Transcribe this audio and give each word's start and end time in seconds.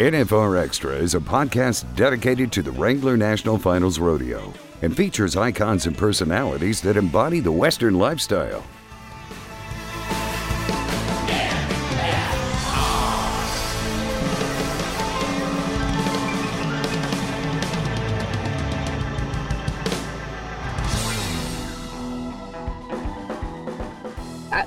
NFR. 0.00 0.58
Extra 0.58 0.92
is 0.92 1.14
a 1.14 1.20
podcast 1.20 1.84
dedicated 1.94 2.50
to 2.52 2.62
the 2.62 2.70
Wrangler 2.70 3.18
National 3.18 3.58
Finals 3.58 3.98
Rodeo 3.98 4.50
and 4.80 4.96
features 4.96 5.36
icons 5.36 5.84
and 5.84 5.94
personalities 5.94 6.80
that 6.80 6.96
embody 6.96 7.38
the 7.40 7.52
Western 7.52 7.98
lifestyle. 7.98 8.64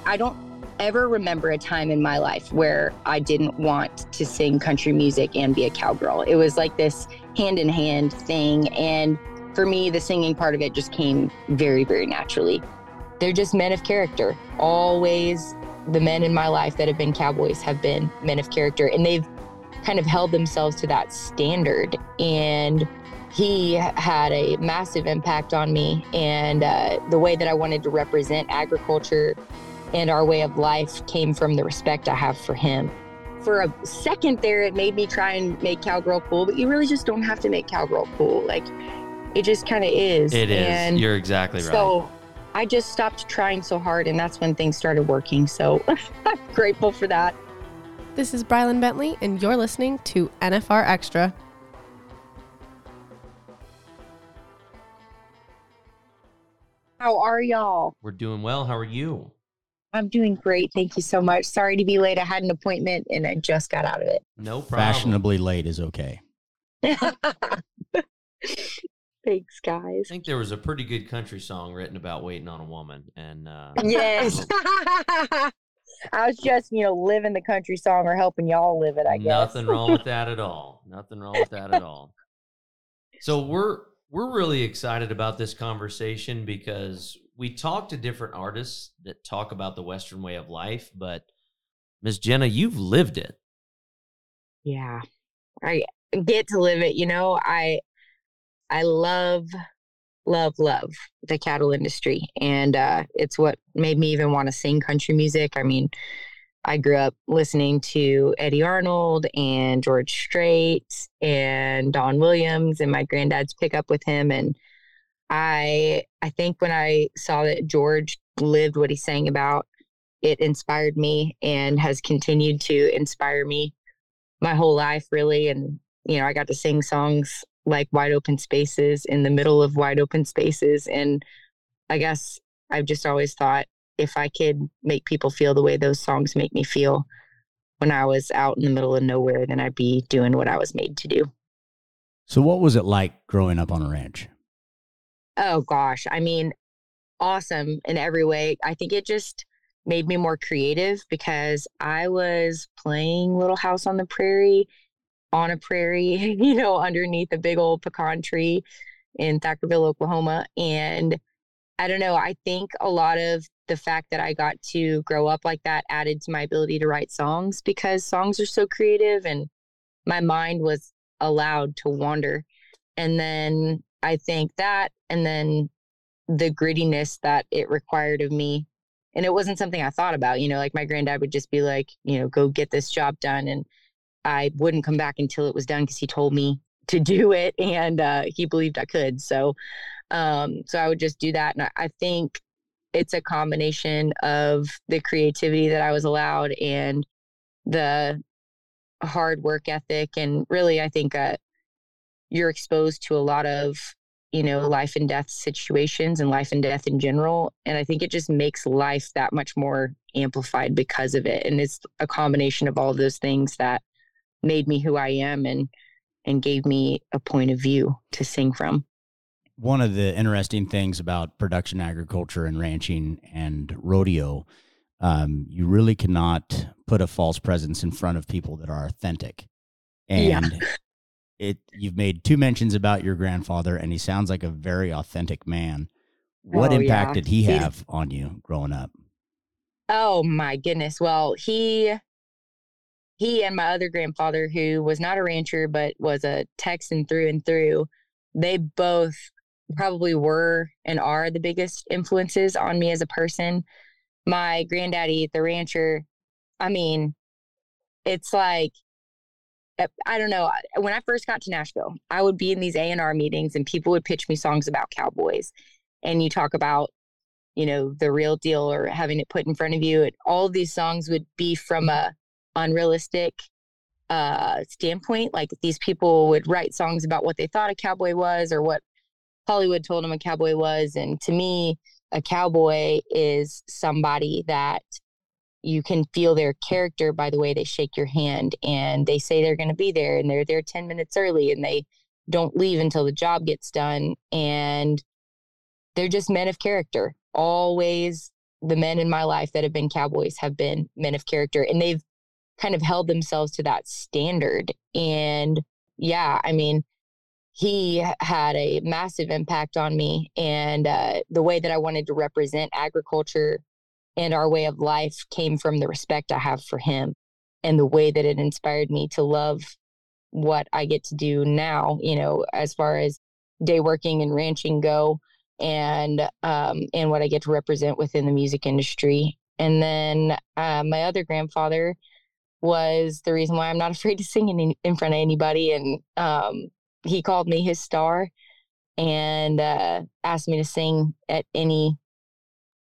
I 0.05 0.15
don't 0.15 0.42
ever 0.83 1.07
remember 1.07 1.51
a 1.51 1.57
time 1.57 1.91
in 1.91 2.01
my 2.01 2.17
life 2.17 2.51
where 2.51 2.93
I 3.05 3.19
didn't 3.19 3.59
want 3.59 4.11
to 4.13 4.25
sing 4.25 4.59
country 4.59 4.93
music 4.93 5.35
and 5.35 5.55
be 5.55 5.65
a 5.65 5.69
cowgirl. 5.69 6.21
It 6.21 6.35
was 6.35 6.57
like 6.57 6.77
this 6.77 7.07
hand 7.37 7.59
in 7.59 7.69
hand 7.69 8.13
thing. 8.13 8.67
And 8.69 9.17
for 9.53 9.65
me, 9.65 9.89
the 9.89 10.01
singing 10.01 10.35
part 10.35 10.55
of 10.55 10.61
it 10.61 10.73
just 10.73 10.91
came 10.91 11.31
very, 11.49 11.83
very 11.83 12.05
naturally. 12.05 12.61
They're 13.19 13.33
just 13.33 13.53
men 13.53 13.71
of 13.71 13.83
character. 13.83 14.37
Always 14.59 15.55
the 15.87 15.99
men 15.99 16.23
in 16.23 16.33
my 16.33 16.47
life 16.47 16.77
that 16.77 16.87
have 16.87 16.97
been 16.97 17.13
cowboys 17.13 17.61
have 17.61 17.81
been 17.81 18.11
men 18.21 18.39
of 18.39 18.49
character, 18.49 18.87
and 18.87 19.05
they've 19.05 19.27
kind 19.83 19.99
of 19.99 20.05
held 20.05 20.31
themselves 20.31 20.75
to 20.77 20.87
that 20.87 21.11
standard. 21.13 21.97
And 22.19 22.87
he 23.31 23.73
had 23.73 24.31
a 24.31 24.57
massive 24.57 25.07
impact 25.07 25.53
on 25.53 25.73
me 25.73 26.05
and 26.13 26.63
uh, 26.63 26.99
the 27.09 27.17
way 27.17 27.35
that 27.35 27.47
I 27.47 27.53
wanted 27.53 27.83
to 27.83 27.89
represent 27.89 28.47
agriculture 28.51 29.35
and 29.93 30.09
our 30.09 30.25
way 30.25 30.41
of 30.41 30.57
life 30.57 31.05
came 31.07 31.33
from 31.33 31.55
the 31.55 31.63
respect 31.63 32.09
I 32.09 32.15
have 32.15 32.37
for 32.37 32.53
him. 32.53 32.91
For 33.41 33.61
a 33.61 33.85
second 33.85 34.41
there, 34.41 34.63
it 34.63 34.73
made 34.73 34.95
me 34.95 35.05
try 35.05 35.33
and 35.33 35.61
make 35.61 35.81
cowgirl 35.81 36.21
cool, 36.21 36.45
but 36.45 36.57
you 36.57 36.67
really 36.67 36.87
just 36.87 37.05
don't 37.05 37.23
have 37.23 37.39
to 37.41 37.49
make 37.49 37.67
cowgirl 37.67 38.07
cool. 38.17 38.41
Like 38.45 38.65
it 39.35 39.43
just 39.43 39.67
kind 39.67 39.83
of 39.83 39.89
is. 39.91 40.33
It 40.33 40.49
is. 40.49 40.65
And 40.67 40.99
You're 40.99 41.15
exactly 41.15 41.61
right. 41.61 41.71
so 41.71 42.09
I 42.53 42.65
just 42.65 42.91
stopped 42.91 43.27
trying 43.27 43.61
so 43.61 43.79
hard, 43.79 44.07
and 44.07 44.19
that's 44.19 44.39
when 44.39 44.55
things 44.55 44.77
started 44.77 45.07
working. 45.07 45.47
So 45.47 45.83
I'm 46.25 46.39
grateful 46.53 46.91
for 46.91 47.07
that. 47.07 47.35
This 48.15 48.33
is 48.33 48.43
Brylan 48.43 48.79
Bentley, 48.79 49.17
and 49.21 49.41
you're 49.41 49.57
listening 49.57 49.97
to 50.05 50.29
NFR 50.41 50.87
Extra. 50.87 51.33
How 56.99 57.19
are 57.19 57.41
y'all? 57.41 57.95
We're 58.01 58.11
doing 58.11 58.43
well. 58.43 58.65
How 58.65 58.77
are 58.77 58.83
you? 58.83 59.31
I'm 59.93 60.09
doing 60.09 60.35
great. 60.35 60.71
Thank 60.73 60.95
you 60.95 61.03
so 61.03 61.21
much. 61.21 61.45
Sorry 61.45 61.77
to 61.77 61.85
be 61.85 61.99
late. 61.99 62.17
I 62.17 62.25
had 62.25 62.43
an 62.43 62.49
appointment 62.51 63.07
and 63.11 63.27
I 63.27 63.35
just 63.35 63.69
got 63.69 63.85
out 63.85 64.01
of 64.01 64.07
it. 64.07 64.23
No 64.37 64.61
problem. 64.61 64.79
Fashionably 64.93 65.37
late 65.37 65.67
is 65.67 65.79
okay. 65.79 66.19
Thanks, 69.25 69.59
guys. 69.61 70.07
I 70.07 70.09
think 70.09 70.25
there 70.25 70.37
was 70.37 70.51
a 70.51 70.57
pretty 70.57 70.83
good 70.83 71.07
country 71.09 71.39
song 71.39 71.73
written 71.73 71.95
about 71.95 72.23
waiting 72.23 72.49
on 72.49 72.59
a 72.59 72.65
woman, 72.65 73.05
and 73.15 73.47
uh, 73.47 73.71
Yes. 73.81 74.45
I 76.11 76.27
was 76.27 76.37
just, 76.37 76.71
you 76.71 76.83
know, 76.83 76.93
living 76.93 77.31
the 77.31 77.41
country 77.41 77.77
song 77.77 78.05
or 78.05 78.17
helping 78.17 78.47
y'all 78.49 78.77
live 78.79 78.97
it, 78.97 79.07
I 79.07 79.17
guess. 79.17 79.29
nothing 79.29 79.65
wrong 79.67 79.91
with 79.91 80.03
that 80.05 80.27
at 80.27 80.41
all. 80.41 80.83
Nothing 80.85 81.19
wrong 81.19 81.35
with 81.39 81.51
that 81.51 81.73
at 81.73 81.81
all. 81.81 82.13
So 83.21 83.43
we're 83.43 83.79
we're 84.09 84.35
really 84.35 84.63
excited 84.63 85.11
about 85.11 85.37
this 85.37 85.53
conversation 85.53 86.43
because 86.43 87.17
we 87.35 87.53
talk 87.53 87.89
to 87.89 87.97
different 87.97 88.35
artists 88.35 88.91
that 89.03 89.23
talk 89.23 89.51
about 89.51 89.75
the 89.75 89.83
Western 89.83 90.21
way 90.21 90.35
of 90.35 90.49
life, 90.49 90.91
but 90.95 91.23
Miss 92.01 92.19
Jenna, 92.19 92.45
you've 92.45 92.77
lived 92.77 93.17
it. 93.17 93.37
Yeah. 94.63 95.01
I 95.63 95.83
get 96.25 96.47
to 96.49 96.59
live 96.59 96.81
it, 96.81 96.95
you 96.95 97.05
know. 97.05 97.39
I 97.41 97.79
I 98.69 98.83
love 98.83 99.47
love 100.25 100.53
love 100.57 100.91
the 101.27 101.37
cattle 101.37 101.73
industry 101.73 102.21
and 102.39 102.77
uh 102.77 103.03
it's 103.13 103.37
what 103.37 103.59
made 103.75 103.99
me 103.99 104.07
even 104.13 104.31
want 104.31 104.47
to 104.47 104.51
sing 104.51 104.79
country 104.79 105.15
music. 105.15 105.57
I 105.57 105.63
mean, 105.63 105.89
I 106.65 106.77
grew 106.77 106.97
up 106.97 107.15
listening 107.27 107.81
to 107.81 108.33
Eddy 108.37 108.63
Arnold 108.63 109.25
and 109.35 109.83
George 109.83 110.11
Strait 110.11 110.85
and 111.21 111.91
Don 111.91 112.19
Williams 112.19 112.79
and 112.79 112.91
my 112.91 113.03
granddad's 113.03 113.53
pickup 113.53 113.89
with 113.89 114.03
him 114.05 114.31
and 114.31 114.55
I 115.33 116.03
I 116.21 116.29
think 116.29 116.61
when 116.61 116.71
I 116.71 117.09
saw 117.17 117.43
that 117.43 117.65
George 117.65 118.19
lived 118.39 118.77
what 118.77 118.91
he 118.91 118.95
sang 118.95 119.27
about, 119.27 119.65
it 120.21 120.39
inspired 120.39 120.95
me 120.95 121.35
and 121.41 121.79
has 121.79 121.99
continued 122.01 122.61
to 122.61 122.95
inspire 122.95 123.43
me 123.43 123.73
my 124.41 124.53
whole 124.53 124.75
life 124.75 125.07
really 125.11 125.47
and 125.47 125.79
you 126.05 126.19
know, 126.19 126.27
I 126.27 126.33
got 126.33 126.47
to 126.47 126.53
sing 126.53 126.83
songs 126.83 127.43
like 127.65 127.87
Wide 127.91 128.11
Open 128.11 128.37
Spaces 128.37 129.05
in 129.05 129.23
the 129.23 129.31
middle 129.31 129.63
of 129.63 129.75
wide 129.75 129.99
open 129.99 130.23
spaces 130.23 130.85
and 130.85 131.25
I 131.89 131.97
guess 131.97 132.39
I've 132.69 132.85
just 132.85 133.05
always 133.05 133.33
thought 133.33 133.65
if 133.97 134.17
I 134.17 134.29
could 134.29 134.69
make 134.83 135.05
people 135.05 135.31
feel 135.31 135.55
the 135.55 135.63
way 135.63 135.77
those 135.77 135.99
songs 135.99 136.35
make 136.35 136.53
me 136.53 136.63
feel 136.63 137.07
when 137.79 137.91
I 137.91 138.05
was 138.05 138.29
out 138.31 138.57
in 138.57 138.65
the 138.65 138.69
middle 138.69 138.95
of 138.95 139.01
nowhere, 139.01 139.47
then 139.47 139.59
I'd 139.59 139.75
be 139.75 140.05
doing 140.09 140.37
what 140.37 140.47
I 140.47 140.57
was 140.57 140.75
made 140.75 140.97
to 140.97 141.07
do. 141.07 141.31
So, 142.27 142.41
what 142.41 142.59
was 142.59 142.75
it 142.75 142.85
like 142.85 143.25
growing 143.27 143.59
up 143.59 143.71
on 143.71 143.81
a 143.81 143.89
ranch? 143.89 144.27
Oh 145.37 145.61
gosh, 145.61 146.05
I 146.11 146.19
mean, 146.19 146.53
awesome 147.19 147.79
in 147.85 147.97
every 147.97 148.25
way. 148.25 148.57
I 148.63 148.73
think 148.75 148.93
it 148.93 149.05
just 149.05 149.45
made 149.85 150.07
me 150.07 150.17
more 150.17 150.37
creative 150.37 151.01
because 151.09 151.67
I 151.79 152.07
was 152.07 152.67
playing 152.77 153.35
Little 153.35 153.57
House 153.57 153.85
on 153.87 153.97
the 153.97 154.05
Prairie 154.05 154.67
on 155.33 155.51
a 155.51 155.57
prairie, 155.57 156.37
you 156.39 156.55
know, 156.55 156.77
underneath 156.77 157.33
a 157.33 157.37
big 157.37 157.57
old 157.57 157.81
pecan 157.81 158.21
tree 158.21 158.63
in 159.15 159.39
Thackerville, 159.39 159.85
Oklahoma. 159.85 160.45
And 160.55 161.19
I 161.79 161.87
don't 161.87 161.99
know, 161.99 162.15
I 162.15 162.35
think 162.45 162.71
a 162.79 162.89
lot 162.89 163.17
of 163.17 163.45
the 163.67 163.77
fact 163.77 164.07
that 164.11 164.19
I 164.19 164.33
got 164.33 164.61
to 164.71 165.01
grow 165.03 165.27
up 165.27 165.41
like 165.43 165.61
that 165.63 165.85
added 165.89 166.21
to 166.21 166.31
my 166.31 166.41
ability 166.41 166.79
to 166.79 166.87
write 166.87 167.11
songs 167.11 167.61
because 167.61 168.05
songs 168.05 168.39
are 168.39 168.45
so 168.45 168.67
creative 168.67 169.25
and 169.25 169.49
my 170.05 170.19
mind 170.21 170.61
was 170.61 170.93
allowed 171.19 171.75
to 171.77 171.89
wander. 171.89 172.43
And 172.95 173.19
then 173.19 173.83
I 174.03 174.17
think 174.17 174.51
that, 174.57 174.91
and 175.09 175.25
then 175.25 175.69
the 176.27 176.51
grittiness 176.51 177.19
that 177.21 177.45
it 177.51 177.69
required 177.69 178.21
of 178.21 178.31
me. 178.31 178.67
And 179.15 179.25
it 179.25 179.33
wasn't 179.33 179.57
something 179.57 179.81
I 179.81 179.91
thought 179.91 180.15
about, 180.15 180.41
you 180.41 180.47
know, 180.47 180.57
like 180.57 180.73
my 180.73 180.85
granddad 180.85 181.21
would 181.21 181.31
just 181.31 181.51
be 181.51 181.61
like, 181.61 181.89
you 182.03 182.19
know, 182.19 182.27
go 182.27 182.49
get 182.49 182.71
this 182.71 182.89
job 182.89 183.19
done. 183.19 183.47
And 183.47 183.65
I 184.25 184.51
wouldn't 184.55 184.83
come 184.83 184.97
back 184.97 185.15
until 185.19 185.47
it 185.47 185.55
was 185.55 185.65
done 185.65 185.83
because 185.83 185.97
he 185.97 186.07
told 186.07 186.33
me 186.33 186.59
to 186.87 186.99
do 186.99 187.31
it 187.31 187.53
and 187.59 188.01
uh, 188.01 188.23
he 188.27 188.45
believed 188.45 188.77
I 188.77 188.85
could. 188.85 189.21
So, 189.21 189.55
um, 190.11 190.63
so 190.65 190.79
I 190.79 190.87
would 190.87 190.99
just 190.99 191.19
do 191.19 191.31
that. 191.31 191.55
And 191.55 191.69
I, 191.77 191.89
think 191.99 192.39
it's 192.93 193.13
a 193.13 193.21
combination 193.21 194.13
of 194.23 194.67
the 194.87 194.99
creativity 194.99 195.69
that 195.69 195.81
I 195.81 195.91
was 195.91 196.05
allowed 196.05 196.51
and 196.53 197.05
the 197.65 198.21
hard 199.03 199.43
work 199.43 199.67
ethic. 199.67 200.11
And 200.17 200.45
really, 200.49 200.81
I 200.81 200.89
think 200.89 201.15
uh, 201.15 201.37
you're 202.33 202.49
exposed 202.49 203.03
to 203.03 203.15
a 203.15 203.19
lot 203.19 203.45
of, 203.45 203.77
you 204.31 204.41
know, 204.41 204.67
life 204.67 204.95
and 204.95 205.07
death 205.07 205.29
situations 205.29 206.19
and 206.19 206.29
life 206.29 206.51
and 206.51 206.63
death 206.63 206.87
in 206.87 206.99
general. 206.99 207.53
And 207.65 207.77
I 207.77 207.83
think 207.83 208.01
it 208.01 208.11
just 208.11 208.29
makes 208.29 208.65
life 208.65 209.09
that 209.13 209.31
much 209.31 209.55
more 209.55 209.93
amplified 210.15 210.73
because 210.73 211.13
of 211.13 211.27
it. 211.27 211.45
And 211.45 211.61
it's 211.61 211.79
a 211.99 212.07
combination 212.07 212.67
of 212.67 212.77
all 212.77 212.89
of 212.89 212.97
those 212.97 213.19
things 213.19 213.55
that 213.57 213.83
made 214.41 214.67
me 214.67 214.79
who 214.79 214.97
I 214.97 215.09
am 215.09 215.45
and 215.45 215.69
and 216.25 216.41
gave 216.41 216.65
me 216.65 217.01
a 217.11 217.19
point 217.19 217.51
of 217.51 217.59
view 217.59 217.97
to 218.13 218.23
sing 218.23 218.53
from. 218.53 218.85
One 219.57 219.81
of 219.81 219.93
the 219.93 220.17
interesting 220.17 220.67
things 220.67 220.99
about 220.99 221.37
production 221.37 221.79
agriculture 221.81 222.45
and 222.45 222.59
ranching 222.59 223.19
and 223.33 223.75
rodeo, 223.77 224.47
um, 225.01 225.45
you 225.49 225.67
really 225.67 225.95
cannot 225.95 226.67
put 226.87 227.01
a 227.01 227.07
false 227.07 227.39
presence 227.39 227.83
in 227.83 227.91
front 227.91 228.17
of 228.17 228.27
people 228.27 228.55
that 228.57 228.69
are 228.69 228.85
authentic. 228.85 229.47
Yeah. 230.07 230.41
It 231.43 231.57
you've 231.73 231.97
made 231.97 232.23
two 232.23 232.37
mentions 232.37 232.73
about 232.73 233.03
your 233.03 233.15
grandfather, 233.15 233.75
and 233.75 233.91
he 233.91 233.97
sounds 233.97 234.29
like 234.29 234.43
a 234.43 234.49
very 234.49 234.93
authentic 234.93 235.45
man. 235.45 235.89
What 236.43 236.71
Oh, 236.71 236.75
impact 236.75 237.09
yeah. 237.09 237.13
did 237.15 237.27
he 237.27 237.43
He's- 237.43 237.59
have 237.61 237.85
on 237.89 238.11
you 238.11 238.39
growing 238.43 238.71
up? 238.71 238.91
Oh 239.89 240.23
my 240.23 240.55
goodness. 240.55 241.01
Well, 241.01 241.33
he 241.37 241.95
he 243.17 243.43
and 243.43 243.55
my 243.55 243.73
other 243.73 243.89
grandfather 243.89 244.47
who 244.47 244.81
was 244.83 244.99
not 244.99 245.17
a 245.17 245.23
rancher 245.23 245.67
but 245.67 245.93
was 245.99 246.23
a 246.23 246.45
Texan 246.57 247.05
through 247.05 247.27
and 247.29 247.45
through, 247.45 247.87
they 248.33 248.57
both 248.57 249.15
probably 249.75 250.15
were 250.15 250.69
and 250.85 250.99
are 250.99 251.29
the 251.29 251.39
biggest 251.39 251.85
influences 251.91 252.55
on 252.55 252.79
me 252.79 252.91
as 252.91 253.01
a 253.01 253.07
person. 253.07 253.63
My 254.25 254.63
granddaddy, 254.63 255.29
the 255.33 255.41
rancher, 255.41 256.03
I 256.59 256.69
mean, 256.69 257.15
it's 258.05 258.33
like 258.33 258.71
I 260.05 260.17
don't 260.17 260.29
know. 260.29 260.51
When 260.77 260.93
I 260.93 260.99
first 261.05 261.25
got 261.25 261.41
to 261.41 261.49
Nashville, 261.49 261.95
I 262.09 262.21
would 262.21 262.37
be 262.37 262.51
in 262.51 262.59
these 262.59 262.75
A 262.75 262.91
and 262.91 263.01
R 263.01 263.13
meetings, 263.13 263.55
and 263.55 263.65
people 263.65 263.91
would 263.91 264.05
pitch 264.05 264.29
me 264.29 264.35
songs 264.35 264.67
about 264.67 264.91
cowboys. 264.91 265.51
And 266.03 266.21
you 266.21 266.29
talk 266.29 266.53
about, 266.53 266.91
you 267.55 267.65
know, 267.65 267.93
the 267.93 268.11
real 268.11 268.35
deal 268.35 268.71
or 268.71 268.87
having 268.87 269.19
it 269.19 269.29
put 269.29 269.47
in 269.47 269.55
front 269.55 269.73
of 269.73 269.81
you. 269.81 270.03
And 270.03 270.11
all 270.25 270.45
of 270.45 270.53
these 270.53 270.73
songs 270.73 271.09
would 271.09 271.25
be 271.37 271.55
from 271.55 271.89
a 271.89 272.13
unrealistic 272.55 273.33
uh, 274.09 274.63
standpoint. 274.69 275.33
Like 275.33 275.49
these 275.61 275.79
people 275.79 276.29
would 276.29 276.47
write 276.47 276.73
songs 276.73 277.03
about 277.03 277.25
what 277.25 277.37
they 277.37 277.47
thought 277.47 277.71
a 277.71 277.75
cowboy 277.75 278.13
was 278.13 278.51
or 278.51 278.61
what 278.61 278.81
Hollywood 279.47 279.83
told 279.83 280.03
them 280.03 280.11
a 280.11 280.19
cowboy 280.19 280.55
was. 280.55 280.95
And 280.95 281.19
to 281.21 281.31
me, 281.31 281.77
a 282.11 282.21
cowboy 282.21 282.99
is 283.09 283.63
somebody 283.67 284.43
that 284.47 284.83
you 285.63 285.81
can 285.81 286.03
feel 286.13 286.35
their 286.35 286.53
character 286.67 287.13
by 287.13 287.29
the 287.29 287.39
way 287.39 287.53
they 287.53 287.63
shake 287.63 287.95
your 287.97 288.05
hand 288.05 288.55
and 288.63 289.07
they 289.07 289.17
say 289.17 289.41
they're 289.41 289.55
going 289.55 289.69
to 289.69 289.75
be 289.75 289.91
there 289.91 290.17
and 290.17 290.29
they're 290.29 290.45
there 290.45 290.61
10 290.61 290.87
minutes 290.87 291.17
early 291.17 291.51
and 291.51 291.63
they 291.63 291.85
don't 292.29 292.55
leave 292.55 292.79
until 292.79 293.05
the 293.05 293.11
job 293.11 293.45
gets 293.45 293.71
done 293.71 294.15
and 294.31 295.03
they're 295.95 296.07
just 296.07 296.29
men 296.29 296.47
of 296.47 296.59
character. 296.59 297.15
Always 297.33 298.31
the 298.61 298.75
men 298.75 298.99
in 298.99 299.09
my 299.09 299.23
life 299.23 299.51
that 299.51 299.63
have 299.63 299.73
been 299.73 299.89
cowboys 299.89 300.37
have 300.37 300.55
been 300.55 300.89
men 300.95 301.15
of 301.15 301.25
character 301.25 301.63
and 301.63 301.81
they've 301.81 302.01
kind 302.57 302.75
of 302.75 302.81
held 302.81 303.07
themselves 303.07 303.51
to 303.51 303.63
that 303.63 303.87
standard 303.87 304.71
and 304.95 305.61
yeah 305.97 306.39
i 306.43 306.51
mean 306.51 306.83
he 307.51 308.05
had 308.19 308.55
a 308.55 308.79
massive 308.83 309.29
impact 309.29 309.75
on 309.75 309.97
me 309.97 310.31
and 310.37 310.87
uh, 310.87 311.19
the 311.29 311.41
way 311.41 311.59
that 311.59 311.71
i 311.71 311.77
wanted 311.77 312.07
to 312.07 312.13
represent 312.13 312.69
agriculture 312.73 313.59
and 314.17 314.33
our 314.33 314.49
way 314.49 314.65
of 314.65 314.79
life 314.79 315.25
came 315.31 315.57
from 315.57 315.79
the 315.79 315.87
respect 315.87 316.31
I 316.31 316.39
have 316.39 316.63
for 316.63 316.77
him 316.77 317.13
and 317.63 317.79
the 317.79 317.85
way 317.85 318.11
that 318.11 318.25
it 318.25 318.39
inspired 318.39 318.91
me 318.91 319.07
to 319.09 319.23
love 319.23 319.61
what 320.31 320.67
I 320.73 320.85
get 320.85 321.03
to 321.05 321.15
do 321.15 321.45
now, 321.45 321.99
you 322.01 322.15
know, 322.15 322.45
as 322.53 322.73
far 322.73 322.97
as 322.97 323.19
day 323.63 323.79
working 323.79 324.21
and 324.21 324.33
ranching 324.33 324.81
go 324.81 325.19
and 325.59 326.21
um 326.41 326.81
and 326.93 327.09
what 327.09 327.21
I 327.21 327.27
get 327.27 327.43
to 327.43 327.51
represent 327.51 327.97
within 327.97 328.25
the 328.25 328.31
music 328.31 328.65
industry. 328.65 329.37
And 329.59 329.81
then 329.81 330.37
uh, 330.57 330.83
my 330.83 331.03
other 331.03 331.23
grandfather 331.23 331.95
was 332.61 333.21
the 333.23 333.33
reason 333.33 333.55
why 333.55 333.69
I'm 333.69 333.77
not 333.77 333.91
afraid 333.95 334.17
to 334.17 334.23
sing 334.23 334.49
in, 334.49 334.73
in 334.83 334.95
front 334.95 335.13
of 335.13 335.19
anybody 335.19 335.71
and 335.71 335.99
um 336.17 336.67
he 337.05 337.21
called 337.21 337.47
me 337.47 337.61
his 337.61 337.79
star 337.79 338.29
and 338.97 339.59
uh 339.59 340.01
asked 340.23 340.47
me 340.47 340.57
to 340.57 340.63
sing 340.63 341.13
at 341.29 341.45
any 341.53 341.97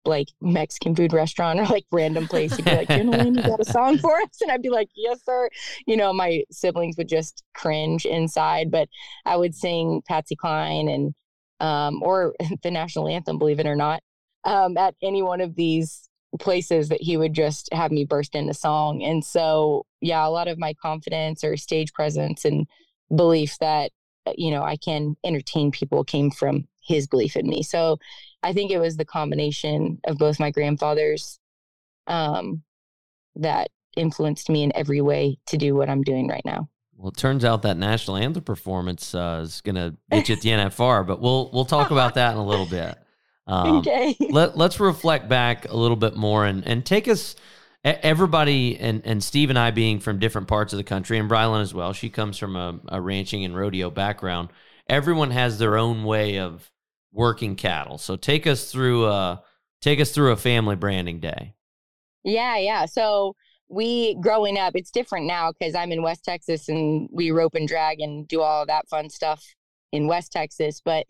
like 0.05 0.29
Mexican 0.41 0.95
food 0.95 1.13
restaurant 1.13 1.59
or 1.59 1.65
like 1.65 1.85
random 1.91 2.27
place. 2.27 2.55
He'd 2.55 2.65
be 2.65 2.75
like, 2.75 2.89
you 2.89 3.03
know, 3.03 3.23
you 3.23 3.41
got 3.41 3.59
a 3.59 3.65
song 3.65 3.97
for 3.97 4.15
us? 4.17 4.41
And 4.41 4.51
I'd 4.51 4.61
be 4.61 4.69
like, 4.69 4.89
yes, 4.95 5.19
sir. 5.23 5.49
You 5.85 5.97
know, 5.97 6.13
my 6.13 6.43
siblings 6.51 6.97
would 6.97 7.09
just 7.09 7.43
cringe 7.53 8.05
inside, 8.05 8.71
but 8.71 8.89
I 9.25 9.35
would 9.35 9.55
sing 9.55 10.01
Patsy 10.07 10.35
Cline 10.35 10.87
and, 10.87 11.13
um, 11.59 12.01
or 12.03 12.33
the 12.63 12.71
national 12.71 13.07
anthem, 13.07 13.37
believe 13.37 13.59
it 13.59 13.67
or 13.67 13.75
not, 13.75 14.01
um, 14.45 14.77
at 14.77 14.95
any 15.01 15.21
one 15.21 15.41
of 15.41 15.55
these 15.55 16.09
places 16.39 16.89
that 16.89 17.01
he 17.01 17.17
would 17.17 17.33
just 17.33 17.69
have 17.73 17.91
me 17.91 18.05
burst 18.05 18.35
into 18.35 18.53
song. 18.53 19.03
And 19.03 19.25
so, 19.25 19.85
yeah, 20.01 20.25
a 20.25 20.29
lot 20.29 20.47
of 20.47 20.59
my 20.59 20.73
confidence 20.75 21.43
or 21.43 21.57
stage 21.57 21.91
presence 21.93 22.45
and 22.45 22.67
belief 23.13 23.57
that, 23.59 23.91
uh, 24.27 24.33
you 24.37 24.51
know, 24.51 24.61
I 24.61 24.77
can 24.77 25.15
entertain 25.23 25.71
people 25.71 26.03
came 26.03 26.29
from 26.29 26.67
his 26.81 27.07
belief 27.07 27.35
in 27.35 27.47
me. 27.47 27.63
So 27.63 27.97
I 28.43 28.53
think 28.53 28.71
it 28.71 28.79
was 28.79 28.97
the 28.97 29.05
combination 29.05 29.99
of 30.05 30.17
both 30.17 30.39
my 30.39 30.51
grandfathers 30.51 31.39
um, 32.07 32.63
that 33.35 33.69
influenced 33.97 34.49
me 34.49 34.63
in 34.63 34.75
every 34.75 35.01
way 35.01 35.37
to 35.47 35.57
do 35.57 35.75
what 35.75 35.89
I'm 35.89 36.03
doing 36.03 36.27
right 36.27 36.45
now. 36.45 36.69
Well, 36.95 37.09
it 37.09 37.17
turns 37.17 37.45
out 37.45 37.61
that 37.61 37.77
national 37.77 38.17
anthem 38.17 38.43
performance 38.43 39.15
uh, 39.15 39.41
is 39.43 39.61
going 39.61 39.75
to 39.75 39.95
get 40.11 40.29
you 40.29 40.35
at 40.35 40.41
the 40.41 40.49
NFR, 40.49 41.05
but 41.05 41.21
we'll 41.21 41.49
we'll 41.53 41.65
talk 41.65 41.91
about 41.91 42.15
that 42.15 42.33
in 42.33 42.37
a 42.37 42.45
little 42.45 42.65
bit. 42.65 42.97
Um, 43.47 43.77
okay. 43.77 44.15
Let 44.29 44.57
Let's 44.57 44.79
reflect 44.79 45.29
back 45.29 45.69
a 45.69 45.75
little 45.75 45.97
bit 45.97 46.15
more 46.15 46.45
and 46.45 46.65
and 46.67 46.85
take 46.85 47.07
us. 47.07 47.35
Everybody 47.81 48.77
and 48.77 49.01
and 49.05 49.23
Steve 49.23 49.49
and 49.49 49.57
I 49.57 49.71
being 49.71 50.01
from 50.01 50.19
different 50.19 50.49
parts 50.49 50.73
of 50.73 50.77
the 50.77 50.83
country, 50.83 51.17
and 51.17 51.29
Brylan 51.29 51.61
as 51.61 51.73
well. 51.73 51.93
She 51.93 52.09
comes 52.09 52.37
from 52.37 52.57
a, 52.57 52.77
a 52.89 52.99
ranching 52.99 53.45
and 53.45 53.55
rodeo 53.55 53.89
background. 53.89 54.49
Everyone 54.89 55.31
has 55.31 55.59
their 55.59 55.77
own 55.77 56.03
way 56.03 56.39
of 56.39 56.69
working 57.11 57.55
cattle. 57.55 57.97
So 57.97 58.15
take 58.15 58.47
us 58.47 58.71
through 58.71 59.05
uh 59.05 59.37
take 59.81 59.99
us 59.99 60.11
through 60.11 60.31
a 60.31 60.37
family 60.37 60.75
branding 60.75 61.19
day. 61.19 61.55
Yeah, 62.23 62.57
yeah. 62.57 62.85
So 62.85 63.35
we 63.69 64.15
growing 64.15 64.57
up, 64.57 64.73
it's 64.75 64.91
different 64.91 65.27
now 65.27 65.51
because 65.51 65.75
I'm 65.75 65.91
in 65.91 66.01
West 66.01 66.23
Texas 66.23 66.69
and 66.69 67.07
we 67.11 67.31
rope 67.31 67.55
and 67.55 67.67
drag 67.67 67.99
and 67.99 68.27
do 68.27 68.41
all 68.41 68.65
that 68.65 68.89
fun 68.89 69.09
stuff 69.09 69.43
in 69.91 70.07
West 70.07 70.31
Texas. 70.31 70.81
But 70.83 71.05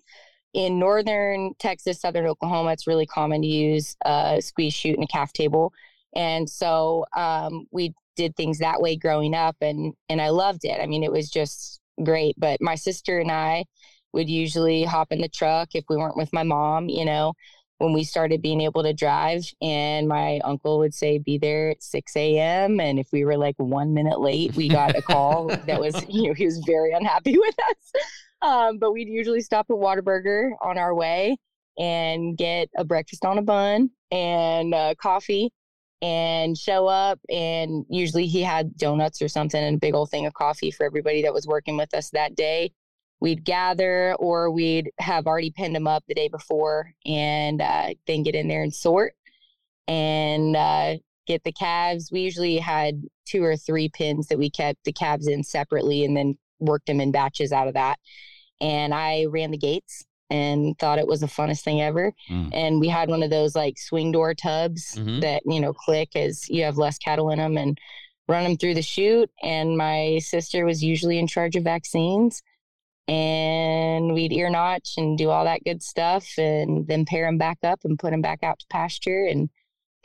in 0.54 0.80
northern 0.80 1.54
Texas, 1.60 2.02
southern 2.02 2.25
Oklahoma, 2.25 2.72
it's 2.72 2.88
really 2.88 3.06
common 3.06 3.42
to 3.42 3.48
use 3.48 3.95
a 4.06 4.42
squeeze 4.42 4.74
chute 4.74 4.95
and 4.95 5.04
a 5.04 5.07
calf 5.07 5.31
table. 5.31 5.72
And 6.16 6.50
so 6.50 7.06
um, 7.16 7.68
we 7.72 7.94
did 8.16 8.36
things 8.36 8.57
that 8.60 8.81
way 8.81 8.98
growing 8.98 9.34
up 9.34 9.56
and 9.62 9.94
and 10.10 10.22
I 10.22 10.30
loved 10.30 10.66
it. 10.66 10.81
I 10.81 10.88
mean, 10.88 11.04
it 11.04 11.12
was 11.12 11.30
just 11.30 11.80
great. 12.04 12.36
But 12.38 12.62
my 12.62 12.75
sister 12.75 13.19
and 13.19 13.31
I 13.31 13.66
would 14.14 14.30
usually 14.30 14.84
hop 14.84 15.12
in 15.12 15.22
the 15.22 15.30
truck 15.30 15.70
if 15.74 15.86
we 15.90 15.98
weren't 15.98 16.18
with 16.18 16.34
my 16.34 16.44
mom, 16.44 16.90
you 16.90 17.06
know, 17.06 17.34
when 17.78 17.94
we 17.94 18.04
started 18.04 18.42
being 18.42 18.62
able 18.62 18.84
to 18.84 18.94
drive. 18.94 19.44
And 19.62 20.08
my 20.08 20.40
uncle 20.44 20.80
would 20.80 20.94
say, 20.94 21.18
be 21.18 21.38
there 21.38 21.72
at 21.72 21.84
6 21.84 22.16
a.m. 22.16 22.80
And 22.80 23.00
if 23.00 23.08
we 23.12 23.26
were 23.26 23.38
like 23.38 23.56
one 23.58 23.94
minute 23.94 24.20
late, 24.20 24.56
we 24.56 24.68
got 24.68 24.98
a 24.98 25.02
call 25.02 25.48
that 25.48 25.80
was, 25.80 26.06
you 26.10 26.28
know, 26.28 26.34
he 26.34 26.46
was 26.46 26.60
very 26.66 26.92
unhappy 26.94 27.38
with 27.38 27.56
us. 27.70 28.04
Um, 28.42 28.78
but 28.78 28.92
we'd 28.92 29.10
usually 29.10 29.42
stop 29.42 29.68
at 29.70 29.76
Whataburger 29.76 30.52
on 30.62 30.78
our 30.78 30.94
way 30.94 31.38
and 31.78 32.38
get 32.38 32.70
a 32.78 32.84
breakfast 32.84 33.26
on 33.26 33.38
a 33.38 33.42
bun 33.42 33.90
and 34.12 34.74
uh, 34.74 34.96
coffee 35.02 35.52
and 36.02 36.58
show 36.58 36.88
up 36.88 37.20
and 37.30 37.86
usually 37.90 38.26
he 38.26 38.42
had 38.42 38.76
donuts 38.78 39.22
or 39.22 39.28
something 39.28 39.62
and 39.62 39.76
a 39.76 39.80
big 39.80 39.94
old 39.94 40.10
thing 40.10 40.26
of 40.26 40.34
coffee 40.34 40.72
for 40.72 40.86
everybody 40.86 41.22
that 41.22 41.34
was 41.34 41.46
working 41.46 41.76
with 41.76 41.94
us 41.94 42.10
that 42.12 42.36
day 42.36 42.72
we'd 43.19 43.44
gather 43.44 44.16
or 44.16 44.50
we'd 44.50 44.92
have 45.00 45.27
already 45.27 45.51
pinned 45.51 45.75
them 45.75 45.88
up 45.88 46.04
the 46.07 46.13
day 46.13 46.27
before 46.27 46.94
and 47.06 47.62
uh, 47.62 47.89
then 48.07 48.24
get 48.24 48.36
in 48.36 48.48
there 48.48 48.63
and 48.63 48.74
sort 48.74 49.13
and 49.88 50.56
uh, 50.56 50.95
get 51.27 51.44
the 51.44 51.51
calves. 51.51 52.12
We 52.12 52.21
usually 52.21 52.57
had 52.57 53.04
two 53.25 53.44
or 53.44 53.57
three 53.57 53.89
pins 53.89 54.27
that 54.27 54.38
we 54.38 54.50
kept 54.50 54.83
the 54.83 54.94
calves 54.94 55.28
in 55.28 55.44
separately 55.44 56.06
and 56.06 56.16
then 56.16 56.38
worked 56.59 56.88
them 56.88 57.02
in 57.02 57.11
batches 57.11 57.52
out 57.52 57.68
of 57.68 57.73
that. 57.73 57.99
And 58.61 58.94
I 58.94 59.26
ran 59.26 59.52
the 59.52 59.57
gates 59.57 60.06
and 60.30 60.78
thought 60.78 60.99
it 60.99 61.07
was 61.07 61.21
the 61.21 61.28
funnest 61.28 61.61
thing 61.61 61.81
ever. 61.81 62.14
Mm. 62.30 62.49
And 62.54 62.80
we 62.80 62.88
had 62.88 63.09
one 63.09 63.23
of 63.23 63.30
those 63.30 63.56
like 63.56 63.80
swing 63.80 64.11
door 64.11 64.33
tubs 64.33 64.95
mm-hmm. 64.95 65.21
that, 65.21 65.42
you 65.45 65.59
know, 65.59 65.73
click 65.73 66.16
as 66.16 66.47
you 66.49 66.64
have 66.64 66.78
less 66.78 66.97
cattle 66.97 67.31
in 67.31 67.40
them 67.40 67.57
and 67.57 67.78
run 68.28 68.44
them 68.44 68.57
through 68.57 68.76
the 68.76 68.81
chute. 68.81 69.31
And 69.42 69.76
my 69.76 70.19
sister 70.21 70.66
was 70.66 70.83
usually 70.83 71.18
in 71.18 71.28
charge 71.28 71.56
of 71.56 71.64
vaccines 71.64 72.44
and 73.09 74.13
we'd 74.13 74.31
ear 74.31 74.51
notch 74.51 74.94
and 74.97 75.18
do 75.18 75.31
all 75.31 75.44
that 75.44 75.63
good 75.63 75.81
stuff 75.81 76.28
and 76.37 76.87
then 76.87 77.06
pair 77.06 77.25
them 77.25 77.39
back 77.39 77.57
up 77.63 77.80
and 77.83 77.97
put 77.97 78.11
them 78.11 78.21
back 78.21 78.44
out 78.44 78.59
to 78.59 78.66
pasture 78.69 79.25
and 79.25 79.49